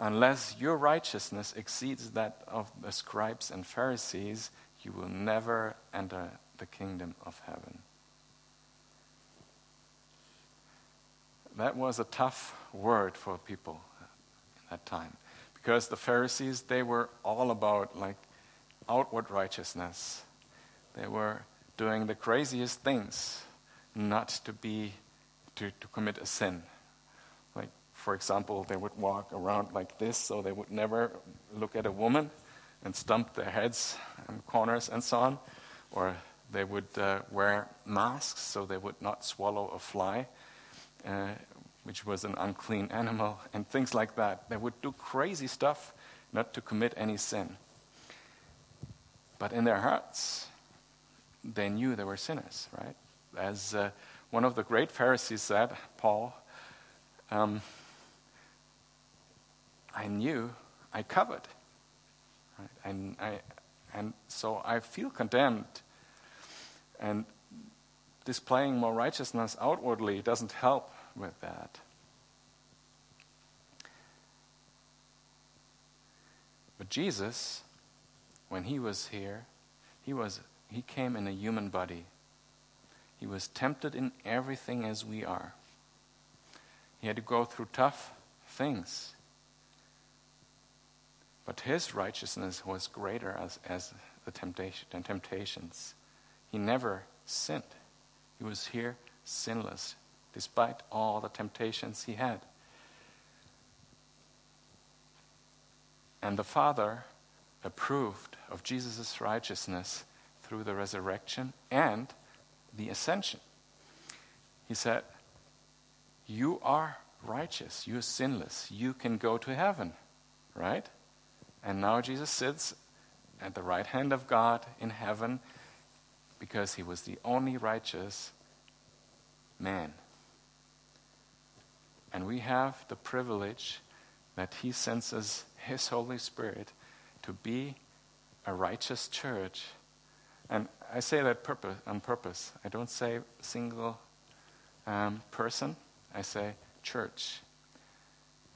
unless 0.00 0.56
your 0.58 0.76
righteousness 0.76 1.54
exceeds 1.56 2.10
that 2.12 2.42
of 2.48 2.72
the 2.80 2.90
scribes 2.90 3.50
and 3.50 3.66
Pharisees, 3.66 4.50
you 4.82 4.92
will 4.92 5.08
never 5.08 5.76
enter 5.92 6.30
the 6.58 6.66
kingdom 6.66 7.14
of 7.24 7.40
heaven. 7.46 7.78
That 11.56 11.76
was 11.76 11.98
a 11.98 12.04
tough 12.04 12.56
word 12.72 13.16
for 13.16 13.36
people 13.36 13.80
in 14.00 14.06
that 14.70 14.86
time 14.86 15.16
because 15.54 15.88
the 15.88 15.96
Pharisees, 15.96 16.62
they 16.62 16.82
were 16.82 17.10
all 17.22 17.50
about 17.50 17.98
like 17.98 18.16
outward 18.88 19.30
righteousness. 19.30 20.22
They 20.94 21.06
were 21.06 21.42
doing 21.76 22.06
the 22.06 22.14
craziest 22.14 22.80
things 22.82 23.42
not 23.94 24.28
to 24.44 24.52
be 24.52 24.94
to, 25.56 25.70
to 25.80 25.86
commit 25.88 26.16
a 26.18 26.26
sin. 26.26 26.62
Like 27.54 27.68
for 28.00 28.14
example, 28.14 28.64
they 28.64 28.76
would 28.76 28.96
walk 28.96 29.30
around 29.32 29.72
like 29.74 29.98
this, 29.98 30.16
so 30.16 30.40
they 30.40 30.52
would 30.52 30.70
never 30.70 31.12
look 31.54 31.76
at 31.76 31.84
a 31.84 31.92
woman 31.92 32.30
and 32.82 32.96
stump 32.96 33.34
their 33.34 33.50
heads 33.50 33.96
and 34.26 34.44
corners 34.46 34.88
and 34.88 35.04
so 35.04 35.18
on. 35.18 35.38
Or 35.92 36.16
they 36.50 36.64
would 36.64 36.88
uh, 36.96 37.20
wear 37.30 37.68
masks 37.84 38.40
so 38.40 38.64
they 38.64 38.78
would 38.78 39.00
not 39.02 39.24
swallow 39.24 39.68
a 39.68 39.78
fly, 39.78 40.26
uh, 41.06 41.28
which 41.84 42.06
was 42.06 42.24
an 42.24 42.34
unclean 42.38 42.88
animal, 42.90 43.38
and 43.52 43.68
things 43.68 43.92
like 43.92 44.16
that. 44.16 44.48
They 44.48 44.56
would 44.56 44.80
do 44.80 44.92
crazy 44.92 45.46
stuff 45.46 45.92
not 46.32 46.54
to 46.54 46.62
commit 46.62 46.94
any 46.96 47.18
sin. 47.18 47.56
But 49.38 49.52
in 49.52 49.64
their 49.64 49.80
hearts, 49.80 50.46
they 51.44 51.68
knew 51.68 51.96
they 51.96 52.04
were 52.04 52.16
sinners, 52.16 52.68
right? 52.78 52.96
As 53.36 53.74
uh, 53.74 53.90
one 54.30 54.44
of 54.44 54.54
the 54.54 54.62
great 54.62 54.90
Pharisees 54.90 55.42
said, 55.42 55.70
Paul, 55.98 56.34
um, 57.30 57.60
I 59.94 60.06
knew 60.06 60.50
I 60.92 61.02
covered. 61.02 61.42
Right? 62.58 62.68
And, 62.84 63.16
I, 63.20 63.40
and 63.94 64.12
so 64.28 64.62
I 64.64 64.80
feel 64.80 65.10
condemned. 65.10 65.64
And 66.98 67.24
displaying 68.24 68.76
more 68.76 68.92
righteousness 68.92 69.56
outwardly 69.60 70.22
doesn't 70.22 70.52
help 70.52 70.92
with 71.16 71.38
that. 71.40 71.78
But 76.78 76.88
Jesus, 76.88 77.62
when 78.48 78.64
he 78.64 78.78
was 78.78 79.08
here, 79.08 79.44
he, 80.02 80.12
was, 80.12 80.40
he 80.70 80.82
came 80.82 81.14
in 81.14 81.26
a 81.26 81.30
human 81.30 81.68
body. 81.68 82.04
He 83.18 83.26
was 83.26 83.48
tempted 83.48 83.94
in 83.94 84.12
everything 84.24 84.84
as 84.84 85.04
we 85.04 85.24
are. 85.24 85.52
He 87.00 87.06
had 87.06 87.16
to 87.16 87.22
go 87.22 87.44
through 87.44 87.68
tough 87.72 88.12
things. 88.46 89.12
But 91.50 91.58
his 91.58 91.96
righteousness 91.96 92.64
was 92.64 92.86
greater 92.86 93.32
as, 93.32 93.58
as 93.68 93.92
the 94.24 94.30
temptation, 94.30 94.86
temptations. 95.02 95.96
He 96.52 96.58
never 96.58 97.02
sinned. 97.26 97.64
He 98.38 98.44
was 98.44 98.68
here 98.68 98.96
sinless, 99.24 99.96
despite 100.32 100.84
all 100.92 101.20
the 101.20 101.28
temptations 101.28 102.04
he 102.04 102.12
had. 102.12 102.42
And 106.22 106.38
the 106.38 106.44
Father 106.44 107.02
approved 107.64 108.36
of 108.48 108.62
Jesus' 108.62 109.20
righteousness 109.20 110.04
through 110.44 110.62
the 110.62 110.76
resurrection 110.76 111.52
and 111.68 112.06
the 112.76 112.90
ascension. 112.90 113.40
He 114.68 114.74
said, 114.74 115.02
You 116.28 116.60
are 116.62 116.98
righteous, 117.24 117.88
you're 117.88 118.02
sinless, 118.02 118.70
you 118.70 118.94
can 118.94 119.16
go 119.18 119.36
to 119.38 119.52
heaven, 119.52 119.94
right? 120.54 120.88
And 121.64 121.80
now 121.80 122.00
Jesus 122.00 122.30
sits 122.30 122.74
at 123.40 123.54
the 123.54 123.62
right 123.62 123.86
hand 123.86 124.12
of 124.12 124.26
God 124.26 124.64
in 124.80 124.90
heaven 124.90 125.40
because 126.38 126.74
he 126.74 126.82
was 126.82 127.02
the 127.02 127.18
only 127.24 127.56
righteous 127.56 128.32
man. 129.58 129.92
And 132.12 132.26
we 132.26 132.40
have 132.40 132.84
the 132.88 132.96
privilege 132.96 133.80
that 134.36 134.54
he 134.62 134.72
sends 134.72 135.12
us 135.12 135.44
his 135.66 135.88
Holy 135.88 136.18
Spirit 136.18 136.72
to 137.22 137.32
be 137.32 137.74
a 138.46 138.54
righteous 138.54 139.06
church. 139.08 139.66
And 140.48 140.66
I 140.92 141.00
say 141.00 141.22
that 141.22 141.44
purpose, 141.44 141.76
on 141.86 142.00
purpose. 142.00 142.52
I 142.64 142.68
don't 142.68 142.90
say 142.90 143.20
single 143.40 143.98
um, 144.86 145.22
person, 145.30 145.76
I 146.14 146.22
say 146.22 146.54
church. 146.82 147.40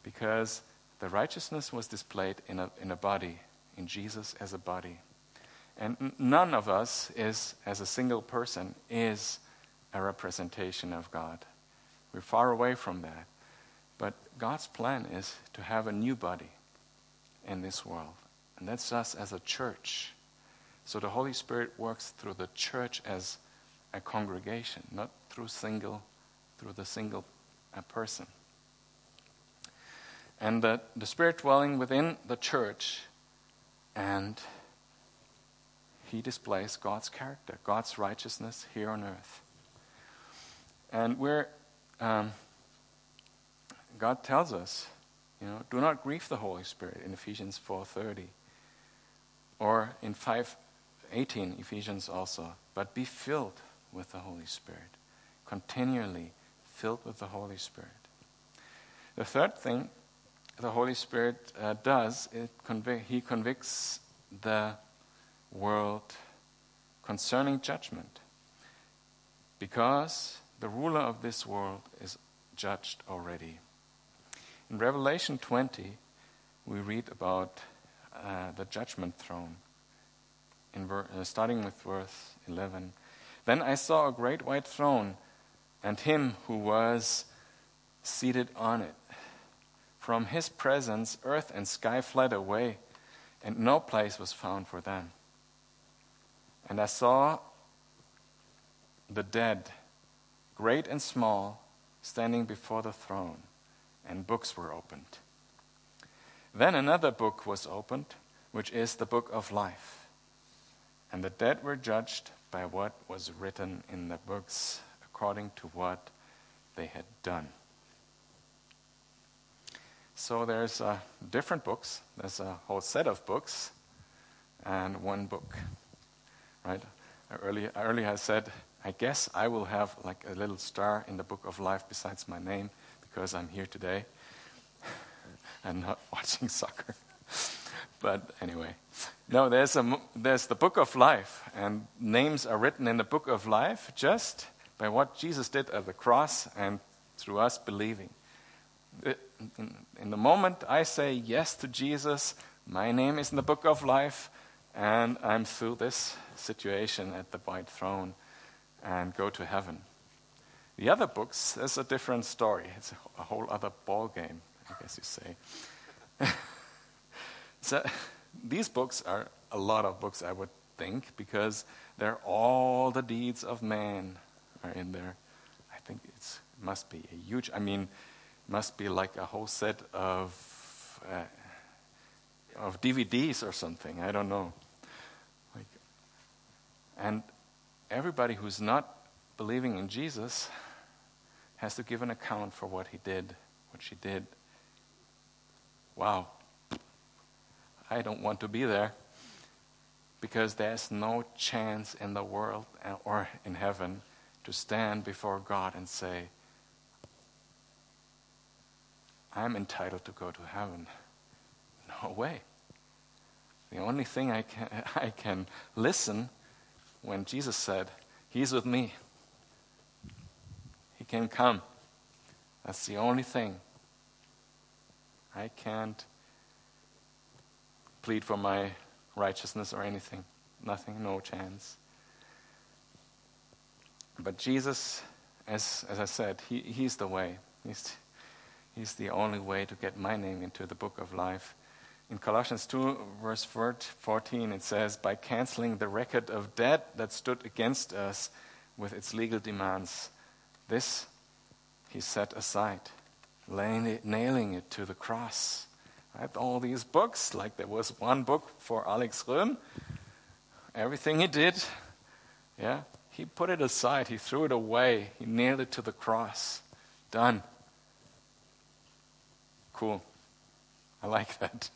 Because 0.02 0.62
the 1.00 1.09
righteousness 1.09 1.72
was 1.72 1.87
displayed 1.87 2.37
in 2.48 2.59
a, 2.59 2.70
in 2.80 2.90
a 2.90 2.96
body, 2.96 3.38
in 3.76 3.87
Jesus 3.87 4.35
as 4.40 4.52
a 4.52 4.59
body. 4.59 4.98
And 5.76 6.12
none 6.18 6.54
of 6.54 6.68
us 6.68 7.11
is, 7.16 7.54
as 7.66 7.80
a 7.80 7.87
single 7.87 8.22
person, 8.22 8.74
is 8.88 9.40
a 9.92 10.00
representation 10.00 10.92
of 10.92 11.11
God. 11.11 11.44
We're 12.12 12.20
far 12.20 12.52
away 12.52 12.74
from 12.74 13.02
that. 13.02 13.26
But 13.98 14.14
God's 14.38 14.66
plan 14.66 15.07
is 15.07 15.35
to 15.54 15.62
have 15.62 15.87
a 15.87 15.92
new 15.92 16.14
body 16.14 16.50
in 17.46 17.62
this 17.62 17.85
world. 17.85 18.14
And 18.59 18.68
that's 18.68 18.92
us 18.92 19.14
as 19.14 19.33
a 19.33 19.40
church. 19.40 20.12
So 20.85 21.00
the 21.00 21.09
Holy 21.09 21.33
Spirit 21.33 21.72
works 21.78 22.11
through 22.18 22.35
the 22.35 22.48
church 22.54 23.02
as 23.04 23.38
a 23.92 24.00
congregation, 24.00 24.83
not 24.92 25.11
through 25.30 25.48
single, 25.48 26.02
through 26.59 26.72
the 26.72 26.85
single 26.85 27.24
uh, 27.74 27.80
person. 27.83 28.26
And 30.44 30.61
the, 30.61 30.78
the 30.94 31.07
Spirit 31.07 31.38
dwelling 31.38 31.78
within 31.78 32.18
the 32.28 32.37
church, 32.37 33.00
and 33.96 34.38
He 36.04 36.20
displays 36.20 36.76
God's 36.76 37.09
character, 37.09 37.59
God's 37.64 37.96
righteousness 37.96 38.66
here 38.74 38.90
on 38.90 39.04
earth. 39.04 39.40
And 40.92 41.18
we're, 41.18 41.46
um, 41.98 42.33
God 43.98 44.22
tells 44.22 44.52
us, 44.52 44.87
you 45.40 45.46
know, 45.46 45.62
do 45.70 45.80
not 45.80 46.02
grieve 46.02 46.28
the 46.28 46.37
Holy 46.37 46.64
Spirit 46.64 47.00
in 47.07 47.14
Ephesians 47.14 47.59
4:30, 47.66 48.26
or 49.59 49.96
in 50.02 50.12
5:18 50.12 51.59
Ephesians 51.59 52.07
also, 52.07 52.54
but 52.74 52.92
be 52.92 53.07
filled 53.07 53.62
with 53.94 54.12
the 54.12 54.18
Holy 54.18 54.44
Spirit, 54.44 54.98
continually 55.46 56.33
filled 56.74 57.02
with 57.07 57.18
the 57.18 57.28
Holy 57.28 57.57
Spirit. 57.57 57.88
The 59.16 59.24
third 59.24 59.57
thing 59.57 59.88
the 60.60 60.70
Holy 60.70 60.94
Spirit 60.94 61.52
uh, 61.60 61.74
does, 61.82 62.28
it 62.32 62.50
convic- 62.66 63.02
he 63.02 63.20
convicts 63.20 64.00
the 64.42 64.74
world 65.52 66.14
concerning 67.02 67.60
judgment. 67.60 68.20
Because 69.58 70.38
the 70.60 70.68
ruler 70.68 71.00
of 71.00 71.22
this 71.22 71.46
world 71.46 71.82
is 72.00 72.18
judged 72.56 73.02
already. 73.08 73.58
In 74.70 74.78
Revelation 74.78 75.38
20, 75.38 75.98
we 76.66 76.78
read 76.78 77.08
about 77.10 77.60
uh, 78.14 78.52
the 78.56 78.64
judgment 78.66 79.16
throne, 79.18 79.56
ver- 80.74 81.06
uh, 81.18 81.24
starting 81.24 81.64
with 81.64 81.80
verse 81.82 82.34
11. 82.48 82.92
Then 83.44 83.60
I 83.60 83.74
saw 83.74 84.08
a 84.08 84.12
great 84.12 84.42
white 84.42 84.66
throne, 84.66 85.16
and 85.82 86.00
him 86.00 86.36
who 86.46 86.56
was 86.56 87.26
seated 88.02 88.48
on 88.56 88.80
it. 88.80 88.94
From 90.04 90.26
his 90.26 90.50
presence, 90.50 91.16
earth 91.24 91.50
and 91.54 91.66
sky 91.66 92.02
fled 92.02 92.34
away, 92.34 92.76
and 93.42 93.58
no 93.58 93.80
place 93.80 94.18
was 94.18 94.34
found 94.34 94.68
for 94.68 94.82
them. 94.82 95.12
And 96.68 96.78
I 96.78 96.84
saw 96.84 97.38
the 99.08 99.22
dead, 99.22 99.70
great 100.56 100.86
and 100.86 101.00
small, 101.00 101.64
standing 102.02 102.44
before 102.44 102.82
the 102.82 102.92
throne, 102.92 103.38
and 104.06 104.26
books 104.26 104.58
were 104.58 104.74
opened. 104.74 105.16
Then 106.54 106.74
another 106.74 107.10
book 107.10 107.46
was 107.46 107.66
opened, 107.66 108.14
which 108.52 108.70
is 108.72 108.96
the 108.96 109.06
book 109.06 109.30
of 109.32 109.52
life. 109.52 110.06
And 111.10 111.24
the 111.24 111.30
dead 111.30 111.64
were 111.64 111.76
judged 111.76 112.30
by 112.50 112.66
what 112.66 112.92
was 113.08 113.32
written 113.32 113.82
in 113.90 114.08
the 114.08 114.18
books 114.18 114.82
according 115.02 115.52
to 115.56 115.68
what 115.68 116.10
they 116.76 116.88
had 116.88 117.06
done. 117.22 117.48
So 120.16 120.44
there's 120.44 120.81
uh, 120.81 120.98
different 121.31 121.64
books. 121.64 122.00
There's 122.16 122.38
a 122.38 122.55
whole 122.66 122.81
set 122.81 123.09
of 123.09 123.24
books, 123.27 123.72
and 124.64 125.03
one 125.03 125.27
book, 125.27 125.57
right? 126.64 126.83
Earlier, 127.42 127.72
earlier 127.74 128.11
I 128.11 128.14
said, 128.14 128.50
I 128.85 128.92
guess 128.92 129.29
I 129.35 129.48
will 129.48 129.64
have 129.64 129.96
like 130.05 130.24
a 130.31 130.35
little 130.35 130.57
star 130.57 131.05
in 131.09 131.16
the 131.16 131.24
book 131.24 131.40
of 131.44 131.59
life 131.59 131.85
besides 131.88 132.29
my 132.29 132.38
name 132.38 132.70
because 133.00 133.35
I'm 133.35 133.48
here 133.48 133.66
today 133.66 134.05
and 135.64 135.81
not 135.81 135.98
watching 136.12 136.48
soccer. 136.61 136.94
but 138.00 138.31
anyway, 138.40 138.77
no, 139.29 139.48
there's 139.48 139.74
a 139.74 139.98
there's 140.14 140.46
the 140.46 140.55
book 140.55 140.77
of 140.77 140.94
life, 140.94 141.42
and 141.57 141.88
names 141.98 142.46
are 142.46 142.57
written 142.57 142.87
in 142.87 142.98
the 142.98 143.05
book 143.05 143.27
of 143.27 143.48
life 143.48 143.90
just 143.96 144.46
by 144.79 144.88
what 144.88 145.16
Jesus 145.16 145.48
did 145.48 145.70
at 145.70 145.87
the 145.87 145.92
cross 145.92 146.48
and 146.57 146.79
through 147.18 147.38
us 147.38 147.59
believing. 147.59 148.11
In, 149.59 149.74
in 150.00 150.11
the 150.11 150.16
moment 150.16 150.64
I 150.68 150.85
say 150.85 151.12
yes 151.12 151.54
to 151.57 151.68
Jesus, 151.68 152.35
my 152.66 152.92
name 152.92 153.18
is 153.18 153.30
in 153.30 153.37
the 153.37 153.42
book 153.42 153.64
of 153.64 153.85
life, 153.85 154.30
and 154.74 155.18
I'm 155.22 155.44
through 155.44 155.76
this 155.76 156.16
situation 156.37 157.12
at 157.14 157.30
the 157.30 157.38
white 157.38 157.68
throne 157.68 158.14
and 158.83 159.14
go 159.14 159.30
to 159.30 159.44
heaven. 159.44 159.80
The 160.76 160.88
other 160.90 161.07
books 161.07 161.57
is 161.57 161.78
a 161.78 161.85
different 161.85 162.24
story. 162.24 162.66
It's 162.76 162.92
a 163.18 163.22
whole 163.22 163.46
other 163.48 163.70
ball 163.85 164.09
game, 164.09 164.40
I 164.68 164.74
guess 164.80 164.98
you 164.98 165.04
say. 165.04 165.37
so 167.61 167.85
these 168.42 168.68
books 168.68 169.02
are 169.02 169.28
a 169.52 169.59
lot 169.59 169.85
of 169.85 170.00
books, 170.00 170.22
I 170.22 170.33
would 170.33 170.48
think, 170.78 171.16
because 171.16 171.64
they're 171.98 172.18
all 172.24 172.90
the 172.90 173.02
deeds 173.02 173.44
of 173.44 173.62
man 173.62 174.16
are 174.62 174.70
in 174.70 174.92
there. 174.92 175.16
I 175.72 175.78
think 175.85 176.00
it 176.04 176.38
must 176.62 176.90
be 176.90 177.02
a 177.12 177.16
huge. 177.16 177.50
I 177.54 177.59
mean, 177.59 177.88
must 178.48 178.76
be 178.76 178.88
like 178.88 179.16
a 179.16 179.24
whole 179.24 179.46
set 179.46 179.80
of 179.92 181.00
uh, 181.11 181.24
of 182.57 182.80
DVDs 182.80 183.46
or 183.46 183.52
something. 183.52 184.00
I 184.00 184.12
don't 184.12 184.28
know. 184.28 184.52
Like, 185.54 185.66
and 186.98 187.22
everybody 187.90 188.35
who's 188.35 188.61
not 188.61 189.09
believing 189.37 189.78
in 189.78 189.88
Jesus 189.88 190.48
has 191.57 191.74
to 191.76 191.83
give 191.83 192.02
an 192.02 192.11
account 192.11 192.52
for 192.52 192.66
what 192.66 192.88
he 192.88 192.98
did, 193.02 193.35
what 193.70 193.83
she 193.83 193.94
did. 193.96 194.26
Wow. 195.96 196.28
I 197.90 198.02
don't 198.02 198.22
want 198.22 198.40
to 198.40 198.48
be 198.48 198.64
there 198.64 198.92
because 200.20 200.54
there's 200.54 200.90
no 200.90 201.24
chance 201.37 201.94
in 201.94 202.14
the 202.14 202.24
world 202.24 202.66
or 203.04 203.28
in 203.44 203.54
heaven 203.54 204.02
to 204.44 204.52
stand 204.52 205.04
before 205.04 205.38
God 205.38 205.74
and 205.74 205.88
say, 205.88 206.28
I'm 209.37 209.57
entitled 209.57 210.05
to 210.05 210.12
go 210.12 210.31
to 210.31 210.42
heaven. 210.42 210.87
No 212.03 212.11
way. 212.11 212.40
The 213.70 213.79
only 213.79 214.05
thing 214.05 214.31
I 214.31 214.42
can, 214.42 214.68
I 214.94 215.11
can 215.11 215.47
listen 215.77 216.29
when 217.03 217.25
Jesus 217.25 217.57
said, 217.57 217.90
He's 218.29 218.53
with 218.53 218.66
me. 218.66 218.94
He 220.99 221.05
can 221.05 221.29
come. 221.29 221.62
That's 222.64 222.87
the 222.87 222.97
only 222.97 223.23
thing. 223.23 223.61
I 225.37 225.49
can't 225.49 226.05
plead 228.03 228.25
for 228.25 228.37
my 228.37 228.70
righteousness 229.16 229.73
or 229.73 229.83
anything. 229.83 230.25
Nothing, 230.64 231.03
no 231.03 231.20
chance. 231.20 231.77
But 234.18 234.38
Jesus, 234.38 235.03
as, 235.47 235.85
as 235.88 235.99
I 236.01 236.05
said, 236.05 236.40
he, 236.49 236.61
He's 236.61 236.97
the 236.97 237.07
way. 237.07 237.38
He's, 237.66 237.97
he's 238.74 238.94
the 238.94 239.10
only 239.10 239.38
way 239.38 239.64
to 239.64 239.74
get 239.74 239.98
my 239.98 240.16
name 240.16 240.42
into 240.42 240.66
the 240.66 240.74
book 240.74 240.98
of 240.98 241.14
life. 241.14 241.54
In 242.10 242.18
Colossians 242.18 242.66
2, 242.66 242.98
verse 243.22 243.44
14, 243.44 244.52
it 244.52 244.62
says, 244.62 244.96
By 244.96 245.14
canceling 245.14 245.78
the 245.78 245.88
record 245.88 246.30
of 246.30 246.54
debt 246.54 246.96
that 246.96 247.12
stood 247.12 247.44
against 247.44 247.92
us 247.92 248.30
with 248.76 248.92
its 248.92 249.14
legal 249.14 249.38
demands, 249.38 250.10
this 250.68 251.06
he 251.88 252.00
set 252.00 252.32
aside, 252.34 252.80
it, 253.48 254.04
nailing 254.04 254.54
it 254.54 254.70
to 254.70 254.84
the 254.84 254.94
cross. 254.94 255.66
Right? 256.18 256.37
All 256.37 256.60
these 256.60 256.84
books, 256.84 257.34
like 257.34 257.56
there 257.56 257.66
was 257.66 257.98
one 257.98 258.22
book 258.22 258.50
for 258.58 258.87
Alex 258.87 259.24
Röhm, 259.26 259.56
everything 260.74 261.20
he 261.20 261.26
did, 261.26 261.62
yeah, 262.60 262.82
he 263.10 263.24
put 263.24 263.50
it 263.50 263.62
aside, 263.62 264.08
he 264.08 264.16
threw 264.16 264.44
it 264.44 264.52
away, 264.52 265.10
he 265.18 265.26
nailed 265.26 265.60
it 265.60 265.70
to 265.72 265.82
the 265.82 265.92
cross. 265.92 266.60
Done. 267.10 267.42
Cool. 269.74 270.02
I 271.02 271.08
like 271.08 271.38
that. 271.40 271.68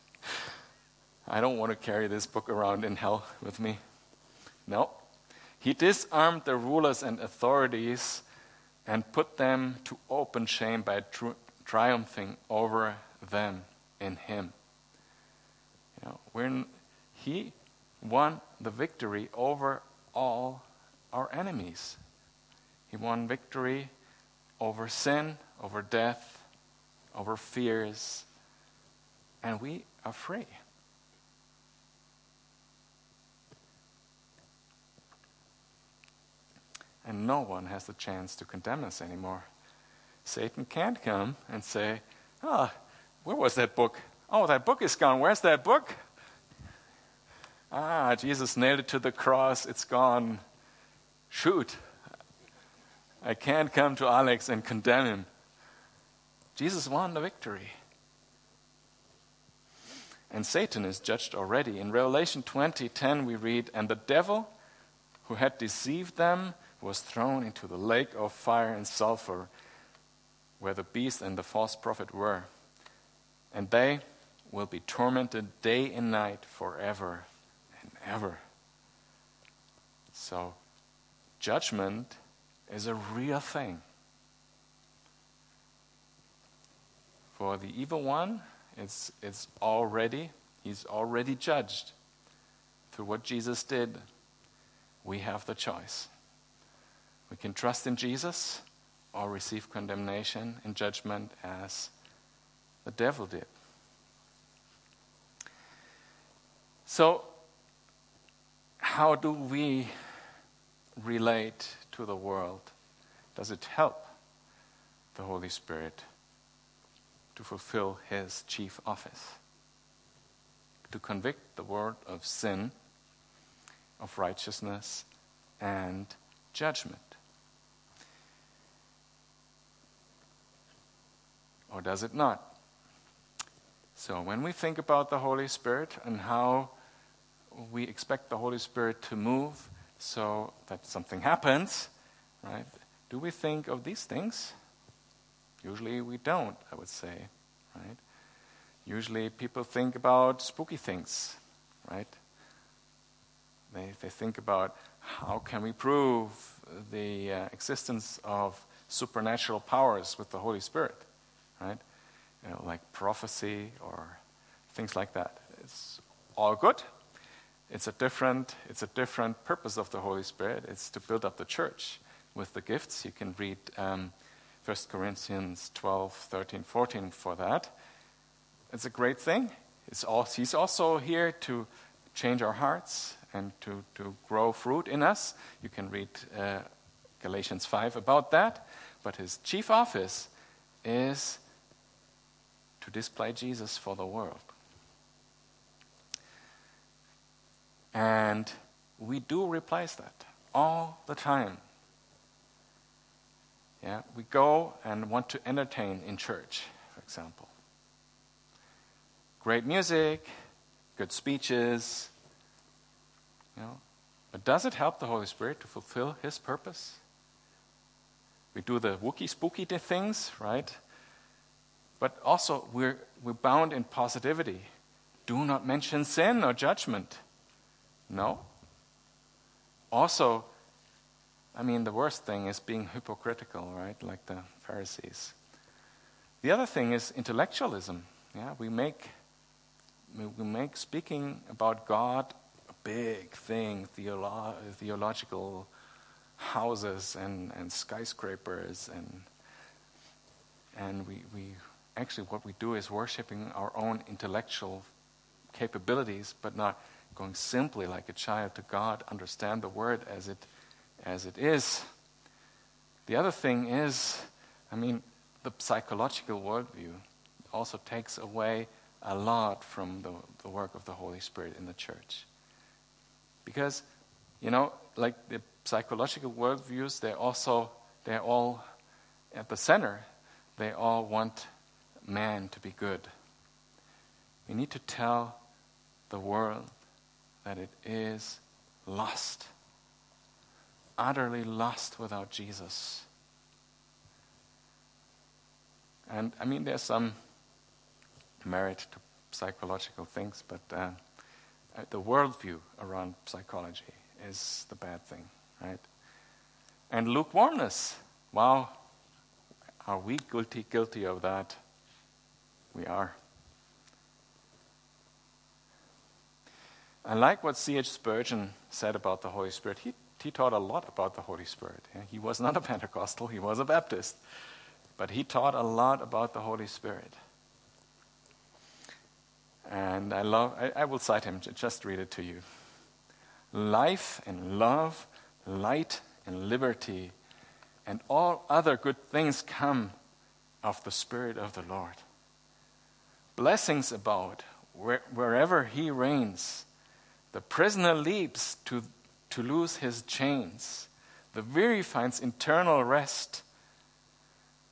I 1.27 1.41
don't 1.41 1.57
want 1.57 1.71
to 1.71 1.75
carry 1.75 2.07
this 2.07 2.25
book 2.25 2.49
around 2.49 2.83
in 2.83 2.95
hell 2.95 3.27
with 3.43 3.59
me. 3.59 3.77
No. 4.65 4.89
He 5.59 5.73
disarmed 5.73 6.43
the 6.45 6.55
rulers 6.55 7.03
and 7.03 7.19
authorities 7.19 8.23
and 8.87 9.11
put 9.11 9.37
them 9.37 9.75
to 9.83 9.97
open 10.09 10.45
shame 10.45 10.81
by 10.81 11.01
tri- 11.01 11.33
triumphing 11.65 12.37
over 12.49 12.95
them 13.29 13.63
in 13.99 14.15
Him. 14.15 14.53
You 16.01 16.09
know, 16.09 16.19
when 16.31 16.65
He 17.13 17.51
won 18.01 18.39
the 18.61 18.71
victory 18.71 19.29
over 19.33 19.81
all 20.15 20.63
our 21.11 21.29
enemies, 21.33 21.97
He 22.89 22.97
won 22.97 23.27
victory 23.27 23.89
over 24.59 24.87
sin, 24.87 25.37
over 25.61 25.81
death, 25.81 26.38
over 27.15 27.35
fears, 27.35 28.25
and 29.43 29.59
we 29.61 29.83
are 30.05 30.13
free. 30.13 30.45
And 37.05 37.25
no 37.25 37.41
one 37.41 37.65
has 37.65 37.85
the 37.85 37.93
chance 37.93 38.35
to 38.35 38.45
condemn 38.45 38.83
us 38.83 39.01
anymore. 39.01 39.43
Satan 40.23 40.65
can't 40.65 41.01
come 41.01 41.37
and 41.51 41.63
say, 41.63 42.01
Ah, 42.43 42.71
oh, 42.71 42.79
where 43.23 43.35
was 43.35 43.55
that 43.55 43.75
book? 43.75 43.99
Oh, 44.29 44.45
that 44.45 44.65
book 44.65 44.81
is 44.81 44.95
gone. 44.95 45.19
Where's 45.19 45.41
that 45.41 45.63
book? 45.63 45.95
Ah, 47.71 48.15
Jesus 48.15 48.55
nailed 48.55 48.79
it 48.79 48.87
to 48.89 48.99
the 48.99 49.11
cross. 49.11 49.65
It's 49.65 49.85
gone. 49.85 50.39
Shoot. 51.29 51.75
I 53.23 53.33
can't 53.33 53.73
come 53.73 53.95
to 53.97 54.07
Alex 54.07 54.49
and 54.49 54.63
condemn 54.63 55.05
him. 55.05 55.25
Jesus 56.59 56.89
won 56.89 57.13
the 57.13 57.21
victory. 57.21 57.71
And 60.29 60.45
Satan 60.45 60.83
is 60.83 60.99
judged 60.99 61.33
already. 61.33 61.79
In 61.79 61.93
Revelation 61.93 62.43
20:10 62.43 63.25
we 63.25 63.37
read, 63.37 63.71
"And 63.73 63.87
the 63.87 63.95
devil 63.95 64.53
who 65.29 65.35
had 65.35 65.57
deceived 65.57 66.17
them 66.17 66.55
was 66.81 66.99
thrown 66.99 67.43
into 67.43 67.65
the 67.65 67.77
lake 67.77 68.13
of 68.13 68.33
fire 68.33 68.73
and 68.73 68.85
sulfur, 68.85 69.47
where 70.59 70.73
the 70.73 70.83
beast 70.83 71.21
and 71.21 71.37
the 71.37 71.43
false 71.43 71.77
prophet 71.77 72.13
were. 72.13 72.43
And 73.53 73.71
they 73.71 74.01
will 74.51 74.65
be 74.65 74.81
tormented 74.81 75.61
day 75.61 75.93
and 75.93 76.11
night 76.11 76.43
forever 76.43 77.25
and 77.81 77.91
ever." 78.03 78.39
So, 80.11 80.55
judgment 81.39 82.17
is 82.67 82.85
a 82.85 82.95
real 82.95 83.39
thing. 83.39 83.81
For 87.39 87.55
the 87.55 87.71
evil 87.73 88.03
one, 88.03 88.41
it's, 88.77 89.13
it's 89.23 89.47
already, 89.61 90.29
he's 90.61 90.85
already 90.85 91.35
judged. 91.35 91.93
Through 92.91 93.05
what 93.05 93.23
Jesus 93.23 93.63
did, 93.63 93.97
we 95.05 95.19
have 95.19 95.45
the 95.45 95.55
choice. 95.55 96.09
We 97.31 97.37
can 97.37 97.53
trust 97.53 97.87
in 97.87 97.95
Jesus 97.95 98.61
or 99.13 99.31
receive 99.31 99.71
condemnation 99.71 100.57
and 100.65 100.75
judgment 100.75 101.31
as 101.41 101.89
the 102.83 102.91
devil 102.91 103.25
did. 103.25 103.45
So, 106.85 107.23
how 108.79 109.15
do 109.15 109.31
we 109.31 109.87
relate 111.05 111.73
to 111.93 112.05
the 112.05 112.17
world? 112.17 112.71
Does 113.35 113.49
it 113.49 113.63
help 113.63 114.05
the 115.15 115.23
Holy 115.23 115.47
Spirit 115.47 116.03
to 117.39 117.43
fulfill 117.45 117.97
his 118.09 118.43
chief 118.47 118.81
office? 118.85 119.31
To 120.91 120.99
convict 120.99 121.55
the 121.55 121.63
world 121.63 121.95
of 122.05 122.25
sin, 122.25 122.73
of 123.97 124.19
righteousness, 124.19 125.05
and 125.61 126.05
judgment. 126.51 127.15
Or 131.73 131.79
does 131.79 132.03
it 132.03 132.13
not? 132.13 132.57
So, 133.95 134.21
when 134.21 134.43
we 134.43 134.51
think 134.51 134.77
about 134.77 135.09
the 135.09 135.19
Holy 135.19 135.47
Spirit 135.47 135.97
and 136.03 136.19
how 136.19 136.71
we 137.71 137.83
expect 137.83 138.29
the 138.29 138.37
Holy 138.37 138.57
Spirit 138.57 139.01
to 139.03 139.15
move, 139.15 139.69
so 139.97 140.51
that 140.67 140.85
something 140.85 141.21
happens, 141.21 141.87
right? 142.43 142.65
Do 143.09 143.17
we 143.17 143.31
think 143.31 143.69
of 143.69 143.85
these 143.85 144.03
things? 144.03 144.51
Usually 145.63 146.01
we 146.01 146.17
don't, 146.17 146.55
I 146.71 146.75
would 146.75 146.87
say, 146.87 147.27
right? 147.75 147.97
Usually 148.85 149.29
people 149.29 149.63
think 149.63 149.95
about 149.95 150.41
spooky 150.41 150.77
things, 150.77 151.35
right? 151.89 152.07
They, 153.73 153.91
they 154.01 154.09
think 154.09 154.37
about 154.37 154.75
how 154.99 155.39
can 155.39 155.61
we 155.61 155.71
prove 155.71 156.31
the 156.91 157.33
uh, 157.33 157.45
existence 157.51 158.19
of 158.23 158.65
supernatural 158.87 159.59
powers 159.59 160.17
with 160.17 160.29
the 160.31 160.39
Holy 160.39 160.59
Spirit, 160.59 160.95
right? 161.61 161.77
You 162.43 162.49
know, 162.51 162.63
like 162.65 162.79
prophecy 162.93 163.71
or 163.81 164.17
things 164.73 164.95
like 164.95 165.13
that. 165.13 165.37
It's 165.61 166.01
all 166.35 166.55
good, 166.55 166.81
it's 167.69 167.87
a 167.87 167.91
different, 167.91 168.55
it's 168.69 168.81
a 168.81 168.87
different 168.87 169.43
purpose 169.43 169.77
of 169.77 169.89
the 169.91 169.99
Holy 169.99 170.23
Spirit. 170.23 170.63
It's 170.67 170.89
to 170.91 170.99
build 170.99 171.25
up 171.25 171.37
the 171.37 171.45
church 171.45 171.99
with 172.33 172.53
the 172.53 172.61
gifts. 172.61 173.05
You 173.05 173.11
can 173.11 173.35
read 173.37 173.57
um, 173.77 174.11
1 174.69 174.77
Corinthians 174.87 175.71
12, 175.73 176.13
13, 176.13 176.61
14 176.61 177.09
for 177.09 177.35
that. 177.35 177.75
It's 178.71 178.85
a 178.85 178.89
great 178.91 179.17
thing. 179.17 179.49
Also, 180.07 180.39
he's 180.39 180.53
also 180.53 180.99
here 180.99 181.31
to 181.31 181.65
change 182.13 182.43
our 182.43 182.53
hearts 182.53 183.17
and 183.33 183.51
to, 183.61 183.83
to 183.95 184.15
grow 184.27 184.51
fruit 184.51 184.87
in 184.87 185.01
us. 185.01 185.33
You 185.63 185.69
can 185.69 185.89
read 185.89 186.09
uh, 186.37 186.59
Galatians 187.19 187.65
5 187.65 187.95
about 187.95 188.29
that. 188.29 188.67
But 189.01 189.15
his 189.15 189.39
chief 189.43 189.71
office 189.71 190.27
is 190.85 191.39
to 192.81 192.91
display 192.91 193.33
Jesus 193.33 193.75
for 193.75 193.95
the 193.95 194.05
world. 194.05 194.37
And 197.91 198.51
we 198.99 199.19
do 199.19 199.47
replace 199.47 199.95
that 199.95 200.25
all 200.53 201.01
the 201.07 201.15
time. 201.15 201.57
Yeah, 203.83 204.01
we 204.15 204.23
go 204.23 204.73
and 204.83 205.09
want 205.09 205.29
to 205.29 205.39
entertain 205.47 206.01
in 206.05 206.17
church, 206.17 206.63
for 206.93 207.01
example. 207.01 207.47
Great 209.41 209.65
music, 209.65 210.27
good 210.97 211.11
speeches, 211.11 212.09
you 213.55 213.63
know. 213.63 213.77
But 214.31 214.43
does 214.43 214.65
it 214.65 214.75
help 214.75 214.99
the 214.99 215.07
Holy 215.07 215.25
Spirit 215.25 215.59
to 215.61 215.67
fulfill 215.67 216.17
His 216.21 216.37
purpose? 216.37 216.97
We 218.53 218.61
do 218.61 218.79
the 218.79 218.97
wookie 218.97 219.29
spooky 219.29 219.65
things, 219.65 220.31
right? 220.39 220.75
But 221.99 222.17
also, 222.23 222.67
we're, 222.73 222.97
we're 223.23 223.33
bound 223.33 223.73
in 223.73 223.83
positivity. 223.83 224.61
Do 225.25 225.45
not 225.45 225.65
mention 225.65 226.05
sin 226.05 226.43
or 226.43 226.53
judgment. 226.53 227.19
No. 228.09 228.39
Also, 229.91 230.45
I 231.55 231.63
mean, 231.63 231.83
the 231.83 231.91
worst 231.91 232.25
thing 232.25 232.47
is 232.47 232.59
being 232.59 232.87
hypocritical, 232.93 233.71
right? 233.75 234.01
Like 234.01 234.25
the 234.25 234.37
Pharisees. 234.61 235.33
The 236.41 236.51
other 236.51 236.65
thing 236.65 236.93
is 236.93 237.11
intellectualism. 237.15 238.05
Yeah, 238.35 238.53
we 238.57 238.69
make, 238.69 239.09
we 240.15 240.43
make 240.43 240.77
speaking 240.77 241.41
about 241.49 241.85
God 241.85 242.33
a 242.69 242.73
big 242.83 243.31
thing, 243.31 243.87
theolo- 243.97 244.55
theological 244.73 245.67
houses 246.37 247.17
and, 247.19 247.51
and 247.57 247.71
skyscrapers, 247.71 248.89
and, 248.93 249.21
and 250.77 251.05
we, 251.05 251.23
we 251.33 251.55
actually, 251.97 252.27
what 252.29 252.45
we 252.45 252.53
do 252.59 252.75
is 252.75 252.89
worshiping 252.89 253.51
our 253.55 253.73
own 253.75 254.01
intellectual 254.07 254.83
capabilities, 255.51 256.35
but 256.41 256.55
not 256.55 256.81
going 257.15 257.35
simply 257.35 257.85
like 257.85 258.07
a 258.07 258.13
child 258.13 258.55
to 258.55 258.61
God, 258.61 259.03
understand 259.09 259.61
the 259.61 259.67
word 259.67 260.01
as 260.09 260.29
it, 260.29 260.45
as 261.05 261.25
it 261.25 261.37
is. 261.37 261.83
The 263.05 263.15
other 263.15 263.31
thing 263.31 263.69
is, 263.69 264.21
I 264.71 264.75
mean, 264.75 265.01
the 265.43 265.51
psychological 265.57 266.41
worldview 266.41 266.93
also 267.51 267.79
takes 267.85 268.17
away 268.17 268.67
a 269.01 269.15
lot 269.15 269.63
from 269.63 270.01
the, 270.01 270.13
the 270.43 270.49
work 270.49 270.75
of 270.75 270.85
the 270.85 270.91
Holy 270.91 271.19
Spirit 271.19 271.55
in 271.57 271.65
the 271.65 271.73
church. 271.73 272.25
Because, 273.45 273.81
you 274.41 274.51
know, 274.51 274.73
like 274.95 275.29
the 275.29 275.41
psychological 275.63 276.31
worldviews, 276.31 276.99
they 276.99 277.13
also, 277.13 277.71
they're 278.03 278.21
all 278.21 278.63
at 279.33 279.49
the 279.49 279.57
center, 279.57 280.01
they 280.57 280.71
all 280.71 281.05
want 281.05 281.47
man 282.05 282.49
to 282.49 282.59
be 282.59 282.73
good. 282.77 283.01
We 284.47 284.55
need 284.55 284.71
to 284.71 284.79
tell 284.79 285.39
the 286.09 286.19
world 286.19 286.69
that 287.43 287.57
it 287.57 287.69
is 287.85 288.39
lost, 288.85 289.47
utterly 290.99 291.43
lost 291.43 291.97
without 291.97 292.29
Jesus. 292.29 293.03
And 296.09 296.33
I 296.39 296.45
mean, 296.45 296.63
there's 296.63 296.81
some 296.81 297.13
merit 298.45 298.85
to 298.91 298.99
psychological 299.31 300.05
things, 300.05 300.43
but 300.47 300.61
uh, 300.71 300.75
uh, 301.77 301.83
the 301.89 302.01
worldview 302.01 302.57
around 302.81 303.15
psychology 303.25 303.93
is 304.27 304.65
the 304.69 304.75
bad 304.75 305.03
thing, 305.05 305.29
right? 305.61 305.79
And 306.91 307.07
lukewarmness. 307.07 307.95
Wow, 308.31 308.69
are 309.87 309.99
we 309.99 310.17
guilty 310.31 310.65
guilty 310.69 311.05
of 311.05 311.21
that? 311.21 311.55
We 312.73 312.85
are. 312.85 313.15
I 317.05 317.15
like 317.15 317.43
what 317.43 317.57
C.H. 317.57 317.89
Spurgeon 317.89 318.53
said 318.69 318.95
about 318.95 319.21
the 319.21 319.29
Holy 319.29 319.49
Spirit. 319.49 319.79
He, 319.79 319.93
he 320.21 320.31
taught 320.31 320.53
a 320.53 320.59
lot 320.59 320.87
about 320.87 321.15
the 321.15 321.21
Holy 321.21 321.45
Spirit. 321.45 321.85
He 322.09 322.19
was 322.19 322.39
not 322.39 322.57
a 322.57 322.61
Pentecostal, 322.71 323.27
he 323.27 323.39
was 323.39 323.59
a 323.59 323.65
Baptist. 323.65 324.17
But 324.97 325.11
he 325.11 325.23
taught 325.23 325.55
a 325.55 325.61
lot 325.61 326.01
about 326.01 326.33
the 326.33 326.41
Holy 326.41 326.67
Spirit. 326.67 327.15
And 329.69 330.13
I 330.13 330.23
love, 330.23 330.53
I, 330.59 330.81
I 330.81 330.85
will 330.85 330.99
cite 330.99 331.23
him, 331.23 331.39
just 331.39 331.85
read 331.85 331.99
it 331.99 332.11
to 332.11 332.23
you. 332.23 332.41
Life 333.53 334.21
and 334.25 334.59
love, 334.59 335.07
light 335.45 336.01
and 336.25 336.49
liberty, 336.49 337.11
and 337.87 338.01
all 338.07 338.45
other 338.49 338.77
good 338.77 339.01
things 339.03 339.41
come 339.41 339.91
of 340.63 340.83
the 340.83 340.91
Spirit 340.91 341.37
of 341.37 341.53
the 341.53 341.61
Lord. 341.61 341.95
Blessings 343.35 343.91
about 343.91 344.43
where, 344.73 345.01
wherever 345.13 345.63
he 345.63 345.89
reigns. 345.91 346.65
The 347.31 347.41
prisoner 347.41 347.93
leaps 347.93 348.57
to, 348.65 348.83
to 349.31 349.43
loose 349.43 349.77
his 349.77 350.01
chains. 350.03 350.87
The 351.33 351.43
weary 351.43 351.81
finds 351.81 352.19
internal 352.19 352.83
rest. 352.83 353.43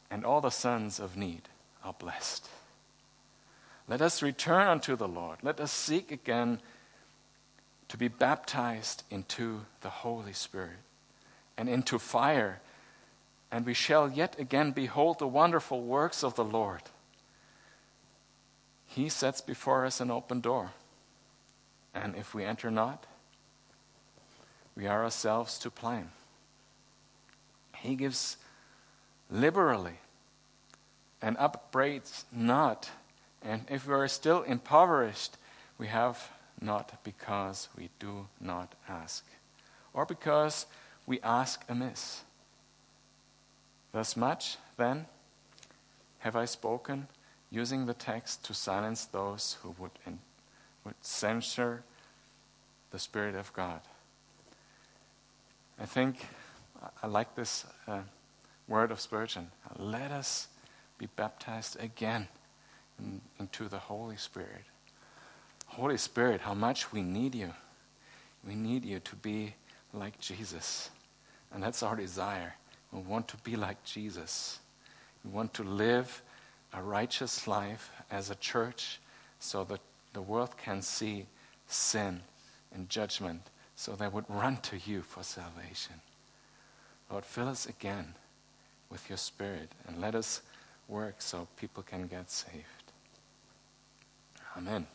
And 0.09 0.25
all 0.25 0.41
the 0.41 0.49
sons 0.49 0.99
of 0.99 1.17
need 1.17 1.43
are 1.83 1.93
blessed. 1.93 2.47
Let 3.87 4.01
us 4.01 4.21
return 4.21 4.67
unto 4.67 4.95
the 4.95 5.07
Lord. 5.07 5.39
Let 5.41 5.59
us 5.59 5.71
seek 5.71 6.11
again 6.11 6.59
to 7.87 7.97
be 7.97 8.07
baptized 8.07 9.03
into 9.09 9.61
the 9.81 9.89
Holy 9.89 10.33
Spirit 10.33 10.79
and 11.57 11.69
into 11.69 11.97
fire, 11.97 12.59
and 13.51 13.65
we 13.65 13.73
shall 13.73 14.09
yet 14.09 14.37
again 14.37 14.71
behold 14.71 15.19
the 15.19 15.27
wonderful 15.27 15.81
works 15.81 16.23
of 16.23 16.35
the 16.35 16.43
Lord. 16.43 16.81
He 18.85 19.09
sets 19.09 19.41
before 19.41 19.85
us 19.85 19.99
an 20.01 20.11
open 20.11 20.41
door, 20.41 20.71
and 21.93 22.15
if 22.15 22.33
we 22.33 22.43
enter 22.43 22.69
not, 22.69 23.05
we 24.77 24.87
are 24.87 25.03
ourselves 25.03 25.59
to 25.59 25.69
blame. 25.69 26.11
He 27.75 27.95
gives 27.95 28.37
liberally 29.29 29.99
and 31.21 31.35
upbraids 31.37 32.23
not 32.31 32.89
and 33.41 33.65
if 33.69 33.87
we 33.87 33.93
are 33.93 34.07
still 34.07 34.43
impoverished, 34.43 35.37
we 35.77 35.87
have 35.87 36.31
not 36.59 37.03
because 37.03 37.69
we 37.77 37.89
do 37.99 38.27
not 38.41 38.73
ask, 38.89 39.25
or 39.93 40.05
because 40.05 40.65
we 41.05 41.21
ask 41.21 41.63
amiss. 41.69 42.23
Thus 43.91 44.17
much, 44.17 44.57
then, 44.75 45.05
have 46.19 46.35
I 46.35 46.45
spoken, 46.45 47.07
using 47.49 47.85
the 47.85 47.93
text 47.93 48.43
to 48.45 48.53
silence 48.53 49.05
those 49.05 49.57
who 49.61 49.75
would, 49.77 49.91
in, 50.05 50.19
would 50.83 50.95
censure 51.01 51.83
the 52.91 52.99
Spirit 52.99 53.35
of 53.35 53.53
God. 53.53 53.81
I 55.79 55.85
think 55.85 56.25
I 57.03 57.07
like 57.07 57.35
this 57.35 57.65
uh, 57.87 57.99
word 58.67 58.89
of 58.89 58.99
Spurgeon. 58.99 59.51
Let 59.77 60.11
us 60.11 60.47
be 60.97 61.07
baptized 61.15 61.79
again 61.79 62.27
in, 62.97 63.21
into 63.39 63.69
the 63.69 63.77
Holy 63.77 64.17
Spirit. 64.17 64.63
Holy 65.67 65.97
Spirit, 65.97 66.41
how 66.41 66.55
much 66.55 66.91
we 66.91 67.03
need 67.03 67.35
you. 67.35 67.53
We 68.45 68.55
need 68.55 68.85
you 68.85 68.99
to 68.99 69.15
be 69.17 69.53
like 69.93 70.19
Jesus. 70.19 70.89
And 71.53 71.61
that's 71.61 71.83
our 71.83 71.95
desire. 71.95 72.55
We 72.91 73.01
want 73.01 73.27
to 73.27 73.37
be 73.37 73.55
like 73.55 73.83
Jesus. 73.83 74.59
We 75.23 75.29
want 75.29 75.53
to 75.55 75.63
live 75.63 76.23
a 76.73 76.81
righteous 76.81 77.47
life 77.47 77.91
as 78.09 78.31
a 78.31 78.35
church 78.35 78.99
so 79.39 79.63
that 79.65 79.81
the 80.13 80.21
world 80.23 80.57
can 80.57 80.81
see 80.81 81.27
sin 81.67 82.21
and 82.73 82.89
judgment 82.89 83.41
so 83.77 83.91
they 83.95 84.07
would 84.07 84.25
run 84.27 84.57
to 84.57 84.75
you 84.75 85.03
for 85.03 85.21
salvation. 85.21 86.01
Lord, 87.11 87.23
fill 87.23 87.47
us 87.47 87.67
again 87.67 88.15
with 88.89 89.07
your 89.07 89.19
Spirit 89.19 89.69
and 89.87 90.01
let 90.01 90.15
us 90.15 90.41
work 90.87 91.17
so 91.19 91.47
people 91.57 91.83
can 91.83 92.07
get 92.07 92.31
saved. 92.31 92.91
Amen. 94.57 94.87